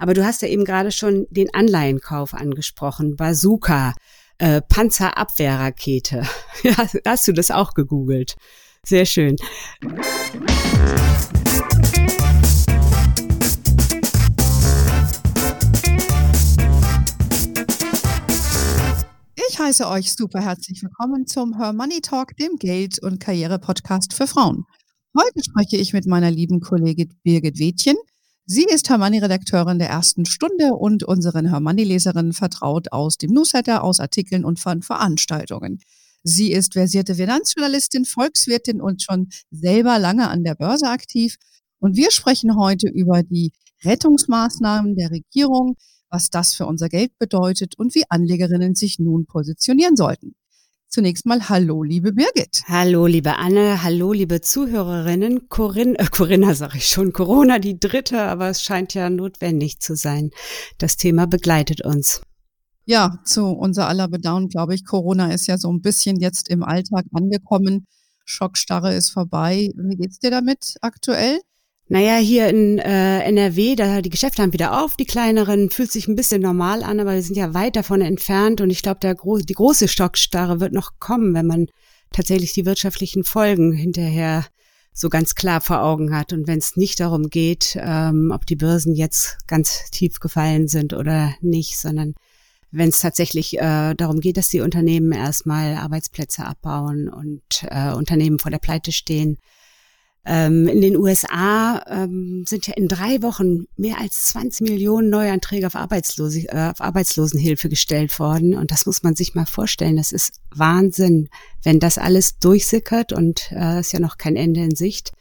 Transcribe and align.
Aber 0.00 0.14
du 0.14 0.24
hast 0.24 0.40
ja 0.40 0.48
eben 0.48 0.64
gerade 0.64 0.92
schon 0.92 1.26
den 1.28 1.52
Anleihenkauf 1.52 2.32
angesprochen, 2.32 3.16
Bazooka, 3.16 3.92
äh, 4.38 4.62
Panzerabwehrrakete. 4.62 6.26
Hast 7.04 7.28
du 7.28 7.32
das 7.32 7.50
auch 7.50 7.74
gegoogelt? 7.74 8.36
Sehr 8.82 9.04
schön. 9.04 9.36
Ich 19.36 19.58
heiße 19.58 19.86
euch 19.86 20.14
super 20.14 20.40
herzlich 20.40 20.82
willkommen 20.82 21.26
zum 21.26 21.58
Her 21.58 21.74
Money 21.74 22.00
Talk, 22.00 22.34
dem 22.38 22.56
Geld- 22.56 23.02
und 23.02 23.20
Karriere-Podcast 23.20 24.14
für 24.14 24.26
Frauen. 24.26 24.64
Heute 25.14 25.44
spreche 25.44 25.76
ich 25.76 25.92
mit 25.92 26.06
meiner 26.06 26.30
lieben 26.30 26.60
Kollegin 26.60 27.12
Birgit 27.22 27.58
Wädchen. 27.58 27.96
Sie 28.46 28.64
ist 28.64 28.90
Her 28.90 28.98
Money-Redakteurin 28.98 29.78
der 29.78 29.88
ersten 29.88 30.26
Stunde 30.26 30.74
und 30.74 31.04
unseren 31.04 31.50
Her 31.50 31.60
Money-Leserinnen 31.60 32.32
vertraut 32.32 32.90
aus 32.92 33.16
dem 33.16 33.32
Newsletter, 33.32 33.84
aus 33.84 34.00
Artikeln 34.00 34.44
und 34.44 34.58
von 34.58 34.82
Veranstaltungen. 34.82 35.80
Sie 36.22 36.52
ist 36.52 36.74
versierte 36.74 37.14
Finanzjournalistin, 37.14 38.04
Volkswirtin 38.04 38.80
und 38.80 39.02
schon 39.02 39.28
selber 39.50 39.98
lange 39.98 40.28
an 40.28 40.44
der 40.44 40.54
Börse 40.54 40.88
aktiv. 40.88 41.36
Und 41.78 41.96
wir 41.96 42.10
sprechen 42.10 42.56
heute 42.56 42.88
über 42.88 43.22
die 43.22 43.52
Rettungsmaßnahmen 43.84 44.96
der 44.96 45.10
Regierung, 45.10 45.76
was 46.10 46.28
das 46.28 46.54
für 46.54 46.66
unser 46.66 46.88
Geld 46.88 47.16
bedeutet 47.18 47.78
und 47.78 47.94
wie 47.94 48.04
Anlegerinnen 48.08 48.74
sich 48.74 48.98
nun 48.98 49.26
positionieren 49.26 49.96
sollten. 49.96 50.34
Zunächst 50.92 51.24
mal 51.24 51.48
Hallo, 51.48 51.84
liebe 51.84 52.12
Birgit. 52.12 52.64
Hallo, 52.66 53.06
liebe 53.06 53.36
Anne. 53.36 53.84
Hallo, 53.84 54.12
liebe 54.12 54.40
Zuhörerinnen. 54.40 55.48
Corinna, 55.48 56.00
äh, 56.00 56.06
Corinna 56.06 56.52
sage 56.56 56.78
ich 56.78 56.88
schon, 56.88 57.12
Corona 57.12 57.60
die 57.60 57.78
dritte, 57.78 58.22
aber 58.22 58.48
es 58.48 58.64
scheint 58.64 58.94
ja 58.94 59.08
notwendig 59.08 59.78
zu 59.78 59.94
sein. 59.94 60.30
Das 60.78 60.96
Thema 60.96 61.28
begleitet 61.28 61.84
uns. 61.84 62.22
Ja, 62.86 63.20
zu 63.24 63.46
unser 63.50 63.86
aller 63.86 64.08
Bedauern, 64.08 64.48
glaube 64.48 64.74
ich, 64.74 64.84
Corona 64.84 65.32
ist 65.32 65.46
ja 65.46 65.58
so 65.58 65.72
ein 65.72 65.80
bisschen 65.80 66.16
jetzt 66.16 66.48
im 66.48 66.64
Alltag 66.64 67.04
angekommen. 67.12 67.86
Schockstarre 68.24 68.92
ist 68.92 69.10
vorbei. 69.10 69.70
Wie 69.76 69.94
geht's 69.94 70.18
dir 70.18 70.32
damit 70.32 70.74
aktuell? 70.80 71.38
Naja, 71.92 72.18
hier 72.18 72.46
in 72.46 72.78
äh, 72.78 73.18
NRW, 73.24 73.74
da 73.74 74.00
die 74.00 74.10
Geschäfte 74.10 74.42
haben 74.42 74.52
wieder 74.52 74.80
auf, 74.80 74.94
die 74.94 75.06
kleineren, 75.06 75.70
fühlt 75.70 75.90
sich 75.90 76.06
ein 76.06 76.14
bisschen 76.14 76.40
normal 76.40 76.84
an, 76.84 77.00
aber 77.00 77.14
wir 77.14 77.22
sind 77.22 77.36
ja 77.36 77.52
weit 77.52 77.74
davon 77.74 78.00
entfernt 78.00 78.60
und 78.60 78.70
ich 78.70 78.84
glaube, 78.84 79.00
der 79.00 79.16
gro 79.16 79.38
die 79.38 79.54
große 79.54 79.88
Stockstarre 79.88 80.60
wird 80.60 80.72
noch 80.72 81.00
kommen, 81.00 81.34
wenn 81.34 81.48
man 81.48 81.66
tatsächlich 82.12 82.52
die 82.52 82.64
wirtschaftlichen 82.64 83.24
Folgen 83.24 83.72
hinterher 83.72 84.46
so 84.92 85.08
ganz 85.08 85.34
klar 85.34 85.60
vor 85.60 85.82
Augen 85.82 86.16
hat. 86.16 86.32
Und 86.32 86.46
wenn 86.46 86.58
es 86.58 86.76
nicht 86.76 87.00
darum 87.00 87.28
geht, 87.28 87.76
ähm, 87.80 88.30
ob 88.32 88.46
die 88.46 88.54
Börsen 88.54 88.94
jetzt 88.94 89.38
ganz 89.48 89.90
tief 89.90 90.20
gefallen 90.20 90.68
sind 90.68 90.92
oder 90.92 91.34
nicht, 91.40 91.76
sondern 91.76 92.14
wenn 92.70 92.90
es 92.90 93.00
tatsächlich 93.00 93.58
äh, 93.58 93.94
darum 93.96 94.20
geht, 94.20 94.36
dass 94.36 94.48
die 94.48 94.60
Unternehmen 94.60 95.10
erstmal 95.10 95.74
Arbeitsplätze 95.74 96.44
abbauen 96.44 97.08
und 97.08 97.66
äh, 97.68 97.92
Unternehmen 97.94 98.38
vor 98.38 98.52
der 98.52 98.58
Pleite 98.58 98.92
stehen, 98.92 99.38
ähm, 100.26 100.68
in 100.68 100.82
den 100.82 100.96
USA 100.96 101.82
ähm, 101.88 102.44
sind 102.46 102.66
ja 102.66 102.74
in 102.74 102.88
drei 102.88 103.22
Wochen 103.22 103.64
mehr 103.76 103.98
als 103.98 104.26
20 104.26 104.68
Millionen 104.68 105.08
Neuanträge 105.08 105.66
auf, 105.66 105.74
Arbeitslose, 105.74 106.40
äh, 106.48 106.70
auf 106.70 106.80
Arbeitslosenhilfe 106.80 107.70
gestellt 107.70 108.18
worden. 108.18 108.54
Und 108.54 108.70
das 108.70 108.84
muss 108.84 109.02
man 109.02 109.16
sich 109.16 109.34
mal 109.34 109.46
vorstellen. 109.46 109.96
Das 109.96 110.12
ist 110.12 110.40
Wahnsinn. 110.54 111.28
Wenn 111.62 111.80
das 111.80 111.96
alles 111.96 112.38
durchsickert 112.38 113.12
und 113.12 113.50
äh, 113.52 113.80
ist 113.80 113.92
ja 113.92 114.00
noch 114.00 114.18
kein 114.18 114.36
Ende 114.36 114.62
in 114.62 114.76
Sicht, 114.76 115.12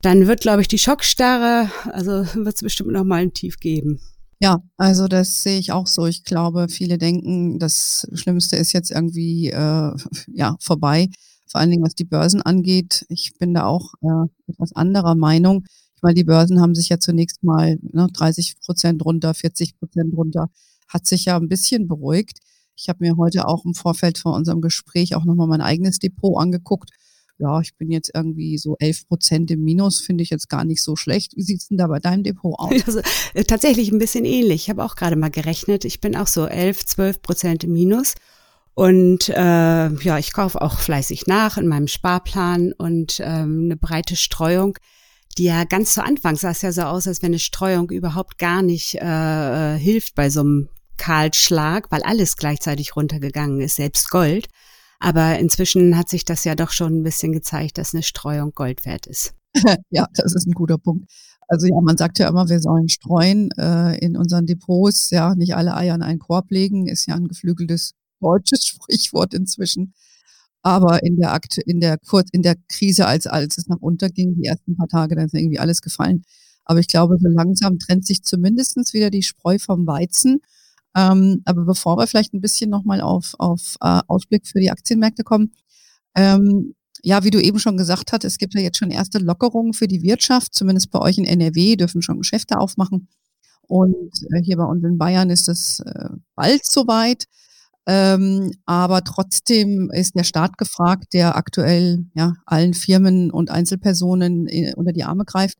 dann 0.00 0.26
wird, 0.26 0.40
glaube 0.40 0.62
ich, 0.62 0.68
die 0.68 0.78
Schockstarre, 0.78 1.70
also 1.90 2.26
wird 2.34 2.56
es 2.56 2.62
bestimmt 2.62 2.92
noch 2.92 3.04
mal 3.04 3.22
ein 3.22 3.34
Tief 3.34 3.58
geben. 3.58 4.00
Ja, 4.40 4.62
also 4.76 5.06
das 5.06 5.42
sehe 5.42 5.58
ich 5.58 5.72
auch 5.72 5.86
so. 5.86 6.06
Ich 6.06 6.24
glaube, 6.24 6.68
viele 6.68 6.98
denken, 6.98 7.58
das 7.58 8.06
Schlimmste 8.14 8.56
ist 8.56 8.72
jetzt 8.72 8.90
irgendwie 8.90 9.50
äh, 9.50 9.92
ja 10.32 10.56
vorbei 10.60 11.08
vor 11.54 11.60
allen 11.60 11.70
Dingen 11.70 11.84
was 11.84 11.94
die 11.94 12.04
Börsen 12.04 12.42
angeht. 12.42 13.06
Ich 13.08 13.34
bin 13.38 13.54
da 13.54 13.66
auch 13.66 13.94
äh, 14.02 14.50
etwas 14.50 14.72
anderer 14.72 15.14
Meinung. 15.14 15.64
Ich 15.94 16.02
meine, 16.02 16.16
die 16.16 16.24
Börsen 16.24 16.60
haben 16.60 16.74
sich 16.74 16.88
ja 16.88 16.98
zunächst 16.98 17.44
mal 17.44 17.78
ne, 17.80 18.08
30 18.12 18.56
Prozent 18.58 19.04
runter, 19.04 19.34
40 19.34 19.78
Prozent 19.78 20.16
runter, 20.16 20.48
hat 20.88 21.06
sich 21.06 21.26
ja 21.26 21.36
ein 21.36 21.48
bisschen 21.48 21.86
beruhigt. 21.86 22.40
Ich 22.74 22.88
habe 22.88 23.04
mir 23.04 23.16
heute 23.16 23.46
auch 23.46 23.64
im 23.64 23.74
Vorfeld 23.74 24.18
von 24.18 24.34
unserem 24.34 24.62
Gespräch 24.62 25.14
auch 25.14 25.24
nochmal 25.24 25.46
mein 25.46 25.60
eigenes 25.60 26.00
Depot 26.00 26.42
angeguckt. 26.42 26.90
Ja, 27.38 27.60
ich 27.60 27.76
bin 27.76 27.92
jetzt 27.92 28.10
irgendwie 28.12 28.58
so 28.58 28.74
11 28.80 29.06
Prozent 29.06 29.48
im 29.52 29.62
Minus, 29.62 30.00
finde 30.00 30.24
ich 30.24 30.30
jetzt 30.30 30.48
gar 30.48 30.64
nicht 30.64 30.82
so 30.82 30.96
schlecht. 30.96 31.36
Wie 31.36 31.42
sieht's 31.42 31.68
denn 31.68 31.78
da 31.78 31.86
bei 31.86 32.00
deinem 32.00 32.24
Depot 32.24 32.58
aus? 32.58 32.72
Also, 32.84 33.00
äh, 33.34 33.44
tatsächlich 33.44 33.92
ein 33.92 34.00
bisschen 34.00 34.24
ähnlich. 34.24 34.62
Ich 34.62 34.70
habe 34.70 34.82
auch 34.82 34.96
gerade 34.96 35.14
mal 35.14 35.30
gerechnet. 35.30 35.84
Ich 35.84 36.00
bin 36.00 36.16
auch 36.16 36.26
so 36.26 36.46
11, 36.46 36.84
12 36.84 37.22
Prozent 37.22 37.62
im 37.62 37.74
Minus. 37.74 38.14
Und 38.74 39.28
äh, 39.28 39.34
ja, 39.88 40.18
ich 40.18 40.32
kaufe 40.32 40.60
auch 40.60 40.80
fleißig 40.80 41.26
nach 41.26 41.56
in 41.56 41.68
meinem 41.68 41.86
Sparplan 41.86 42.72
und 42.72 43.20
ähm, 43.20 43.62
eine 43.64 43.76
breite 43.76 44.16
Streuung. 44.16 44.76
Die 45.38 45.44
ja 45.44 45.64
ganz 45.64 45.94
zu 45.94 46.04
Anfang 46.04 46.36
sah 46.36 46.50
es 46.50 46.62
ja 46.62 46.72
so 46.72 46.82
aus, 46.82 47.08
als 47.08 47.22
wenn 47.22 47.30
eine 47.30 47.38
Streuung 47.38 47.90
überhaupt 47.90 48.38
gar 48.38 48.62
nicht 48.62 48.94
äh, 48.96 49.78
hilft 49.78 50.14
bei 50.14 50.30
so 50.30 50.40
einem 50.40 50.68
Kahlschlag, 50.96 51.90
weil 51.90 52.02
alles 52.02 52.36
gleichzeitig 52.36 52.96
runtergegangen 52.96 53.60
ist, 53.60 53.76
selbst 53.76 54.10
Gold. 54.10 54.46
Aber 55.00 55.38
inzwischen 55.38 55.96
hat 55.96 56.08
sich 56.08 56.24
das 56.24 56.44
ja 56.44 56.54
doch 56.54 56.70
schon 56.70 57.00
ein 57.00 57.02
bisschen 57.02 57.32
gezeigt, 57.32 57.78
dass 57.78 57.94
eine 57.94 58.02
Streuung 58.02 58.52
Gold 58.54 58.86
wert 58.86 59.06
ist. 59.06 59.34
ja, 59.90 60.06
das 60.14 60.34
ist 60.34 60.46
ein 60.46 60.52
guter 60.52 60.78
Punkt. 60.78 61.10
Also 61.48 61.66
ja, 61.66 61.80
man 61.80 61.96
sagt 61.96 62.18
ja 62.18 62.28
immer, 62.28 62.48
wir 62.48 62.60
sollen 62.60 62.88
streuen 62.88 63.50
äh, 63.52 63.98
in 63.98 64.16
unseren 64.16 64.46
Depots, 64.46 65.10
ja, 65.10 65.34
nicht 65.34 65.54
alle 65.54 65.76
Eier 65.76 65.94
in 65.94 66.02
einen 66.02 66.18
Korb 66.18 66.50
legen, 66.50 66.86
ist 66.86 67.06
ja 67.06 67.14
ein 67.16 67.28
geflügeltes 67.28 67.92
deutsches 68.24 68.64
Sprichwort 68.66 69.34
inzwischen. 69.34 69.94
Aber 70.62 71.02
in 71.02 71.16
der 71.16 71.32
Akt, 71.32 71.58
in 71.58 71.80
der 71.80 71.98
Kurz, 71.98 72.28
in 72.32 72.42
der 72.42 72.56
Krise, 72.68 73.06
als, 73.06 73.26
als 73.26 73.58
es 73.58 73.66
nach 73.66 73.80
unten 73.80 74.10
ging, 74.14 74.34
die 74.34 74.46
ersten 74.46 74.76
paar 74.76 74.88
Tage, 74.88 75.14
dann 75.14 75.26
ist 75.26 75.34
irgendwie 75.34 75.58
alles 75.58 75.82
gefallen. 75.82 76.24
Aber 76.64 76.80
ich 76.80 76.86
glaube, 76.86 77.18
so 77.20 77.28
langsam 77.28 77.78
trennt 77.78 78.06
sich 78.06 78.22
zumindestens 78.22 78.94
wieder 78.94 79.10
die 79.10 79.22
Spreu 79.22 79.58
vom 79.58 79.86
Weizen. 79.86 80.40
Ähm, 80.96 81.42
aber 81.44 81.64
bevor 81.64 81.98
wir 81.98 82.06
vielleicht 82.06 82.32
ein 82.32 82.40
bisschen 82.40 82.70
nochmal 82.70 83.02
auf, 83.02 83.34
auf 83.38 83.76
äh, 83.82 84.00
Ausblick 84.06 84.46
für 84.46 84.60
die 84.60 84.70
Aktienmärkte 84.70 85.24
kommen, 85.24 85.52
ähm, 86.14 86.74
ja, 87.02 87.22
wie 87.22 87.30
du 87.30 87.42
eben 87.42 87.58
schon 87.58 87.76
gesagt 87.76 88.12
hast, 88.12 88.24
es 88.24 88.38
gibt 88.38 88.54
ja 88.54 88.60
jetzt 88.60 88.78
schon 88.78 88.90
erste 88.90 89.18
Lockerungen 89.18 89.74
für 89.74 89.88
die 89.88 90.02
Wirtschaft, 90.02 90.54
zumindest 90.54 90.90
bei 90.90 91.00
euch 91.00 91.18
in 91.18 91.26
NRW 91.26 91.76
dürfen 91.76 92.00
schon 92.00 92.18
Geschäfte 92.18 92.58
aufmachen. 92.58 93.08
Und 93.66 94.12
äh, 94.32 94.42
hier 94.42 94.56
bei 94.56 94.64
uns 94.64 94.82
in 94.84 94.96
Bayern 94.96 95.28
ist 95.28 95.48
es 95.48 95.80
äh, 95.80 96.08
bald 96.34 96.64
soweit. 96.64 97.26
Ähm, 97.86 98.52
aber 98.64 99.04
trotzdem 99.04 99.90
ist 99.92 100.14
der 100.14 100.24
Staat 100.24 100.56
gefragt, 100.56 101.12
der 101.12 101.36
aktuell 101.36 102.06
ja 102.14 102.34
allen 102.46 102.74
Firmen 102.74 103.30
und 103.30 103.50
Einzelpersonen 103.50 104.46
in, 104.46 104.74
unter 104.74 104.92
die 104.92 105.04
Arme 105.04 105.24
greift. 105.24 105.58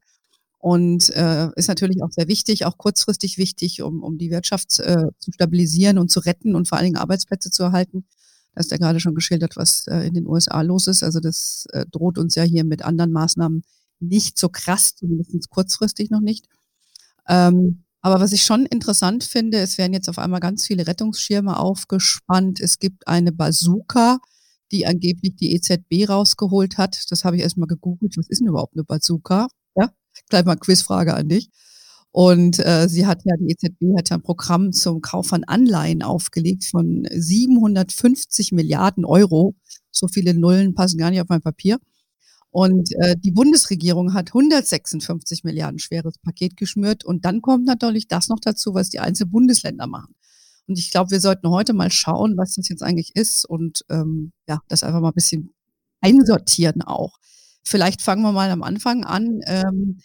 Und 0.58 1.10
äh, 1.10 1.50
ist 1.56 1.68
natürlich 1.68 2.02
auch 2.02 2.10
sehr 2.10 2.26
wichtig, 2.26 2.64
auch 2.64 2.78
kurzfristig 2.78 3.36
wichtig, 3.36 3.82
um, 3.82 4.02
um 4.02 4.16
die 4.16 4.30
Wirtschaft 4.30 4.78
äh, 4.80 5.04
zu 5.18 5.30
stabilisieren 5.32 5.98
und 5.98 6.10
zu 6.10 6.20
retten 6.20 6.54
und 6.54 6.68
vor 6.68 6.78
allen 6.78 6.86
Dingen 6.86 6.96
Arbeitsplätze 6.96 7.50
zu 7.50 7.64
erhalten. 7.64 8.06
Da 8.54 8.60
ist 8.60 8.70
ja 8.70 8.78
gerade 8.78 8.98
schon 8.98 9.14
geschildert, 9.14 9.56
was 9.56 9.86
äh, 9.88 10.06
in 10.06 10.14
den 10.14 10.26
USA 10.26 10.62
los 10.62 10.86
ist. 10.86 11.02
Also 11.02 11.20
das 11.20 11.66
äh, 11.72 11.84
droht 11.90 12.16
uns 12.16 12.34
ja 12.34 12.44
hier 12.44 12.64
mit 12.64 12.82
anderen 12.82 13.12
Maßnahmen 13.12 13.62
nicht 14.00 14.38
so 14.38 14.48
krass, 14.48 14.94
zumindest 14.96 15.50
kurzfristig 15.50 16.08
noch 16.10 16.20
nicht. 16.20 16.46
Ähm, 17.28 17.84
aber 18.04 18.20
was 18.20 18.32
ich 18.32 18.42
schon 18.42 18.66
interessant 18.66 19.24
finde, 19.24 19.56
es 19.60 19.78
werden 19.78 19.94
jetzt 19.94 20.10
auf 20.10 20.18
einmal 20.18 20.40
ganz 20.40 20.66
viele 20.66 20.86
Rettungsschirme 20.86 21.58
aufgespannt. 21.58 22.60
Es 22.60 22.78
gibt 22.78 23.08
eine 23.08 23.32
Bazooka, 23.32 24.18
die 24.72 24.86
angeblich 24.86 25.36
die 25.36 25.54
EZB 25.54 26.06
rausgeholt 26.10 26.76
hat. 26.76 27.10
Das 27.10 27.24
habe 27.24 27.36
ich 27.36 27.42
erstmal 27.42 27.66
gegoogelt. 27.66 28.18
Was 28.18 28.28
ist 28.28 28.42
denn 28.42 28.48
überhaupt 28.48 28.74
eine 28.74 28.84
Bazooka? 28.84 29.48
Ja, 29.74 29.88
gleich 30.28 30.44
mal 30.44 30.56
Quizfrage 30.56 31.14
an 31.14 31.30
dich. 31.30 31.48
Und 32.10 32.58
äh, 32.58 32.90
sie 32.90 33.06
hat 33.06 33.22
ja, 33.24 33.36
die 33.40 33.50
EZB 33.50 33.96
hat 33.96 34.10
ja 34.10 34.18
ein 34.18 34.22
Programm 34.22 34.74
zum 34.74 35.00
Kauf 35.00 35.28
von 35.28 35.44
Anleihen 35.44 36.02
aufgelegt 36.02 36.64
von 36.64 37.08
750 37.10 38.52
Milliarden 38.52 39.06
Euro. 39.06 39.54
So 39.90 40.08
viele 40.08 40.34
Nullen 40.34 40.74
passen 40.74 40.98
gar 40.98 41.10
nicht 41.10 41.22
auf 41.22 41.30
mein 41.30 41.40
Papier. 41.40 41.78
Und 42.54 42.92
äh, 43.00 43.16
die 43.18 43.32
Bundesregierung 43.32 44.14
hat 44.14 44.28
156 44.28 45.42
Milliarden 45.42 45.80
schweres 45.80 46.18
Paket 46.18 46.56
geschmürt. 46.56 47.04
Und 47.04 47.24
dann 47.24 47.42
kommt 47.42 47.64
natürlich 47.64 48.06
das 48.06 48.28
noch 48.28 48.38
dazu, 48.40 48.74
was 48.74 48.90
die 48.90 49.00
einzelnen 49.00 49.32
Bundesländer 49.32 49.88
machen. 49.88 50.14
Und 50.68 50.78
ich 50.78 50.92
glaube, 50.92 51.10
wir 51.10 51.18
sollten 51.18 51.50
heute 51.50 51.72
mal 51.72 51.90
schauen, 51.90 52.36
was 52.36 52.54
das 52.54 52.68
jetzt 52.68 52.84
eigentlich 52.84 53.10
ist 53.16 53.44
und 53.44 53.84
ähm, 53.90 54.30
ja, 54.46 54.60
das 54.68 54.84
einfach 54.84 55.00
mal 55.00 55.08
ein 55.08 55.14
bisschen 55.14 55.52
einsortieren 56.00 56.82
auch. 56.82 57.18
Vielleicht 57.64 58.02
fangen 58.02 58.22
wir 58.22 58.30
mal 58.30 58.52
am 58.52 58.62
Anfang 58.62 59.02
an. 59.02 59.40
Ähm, 59.46 59.98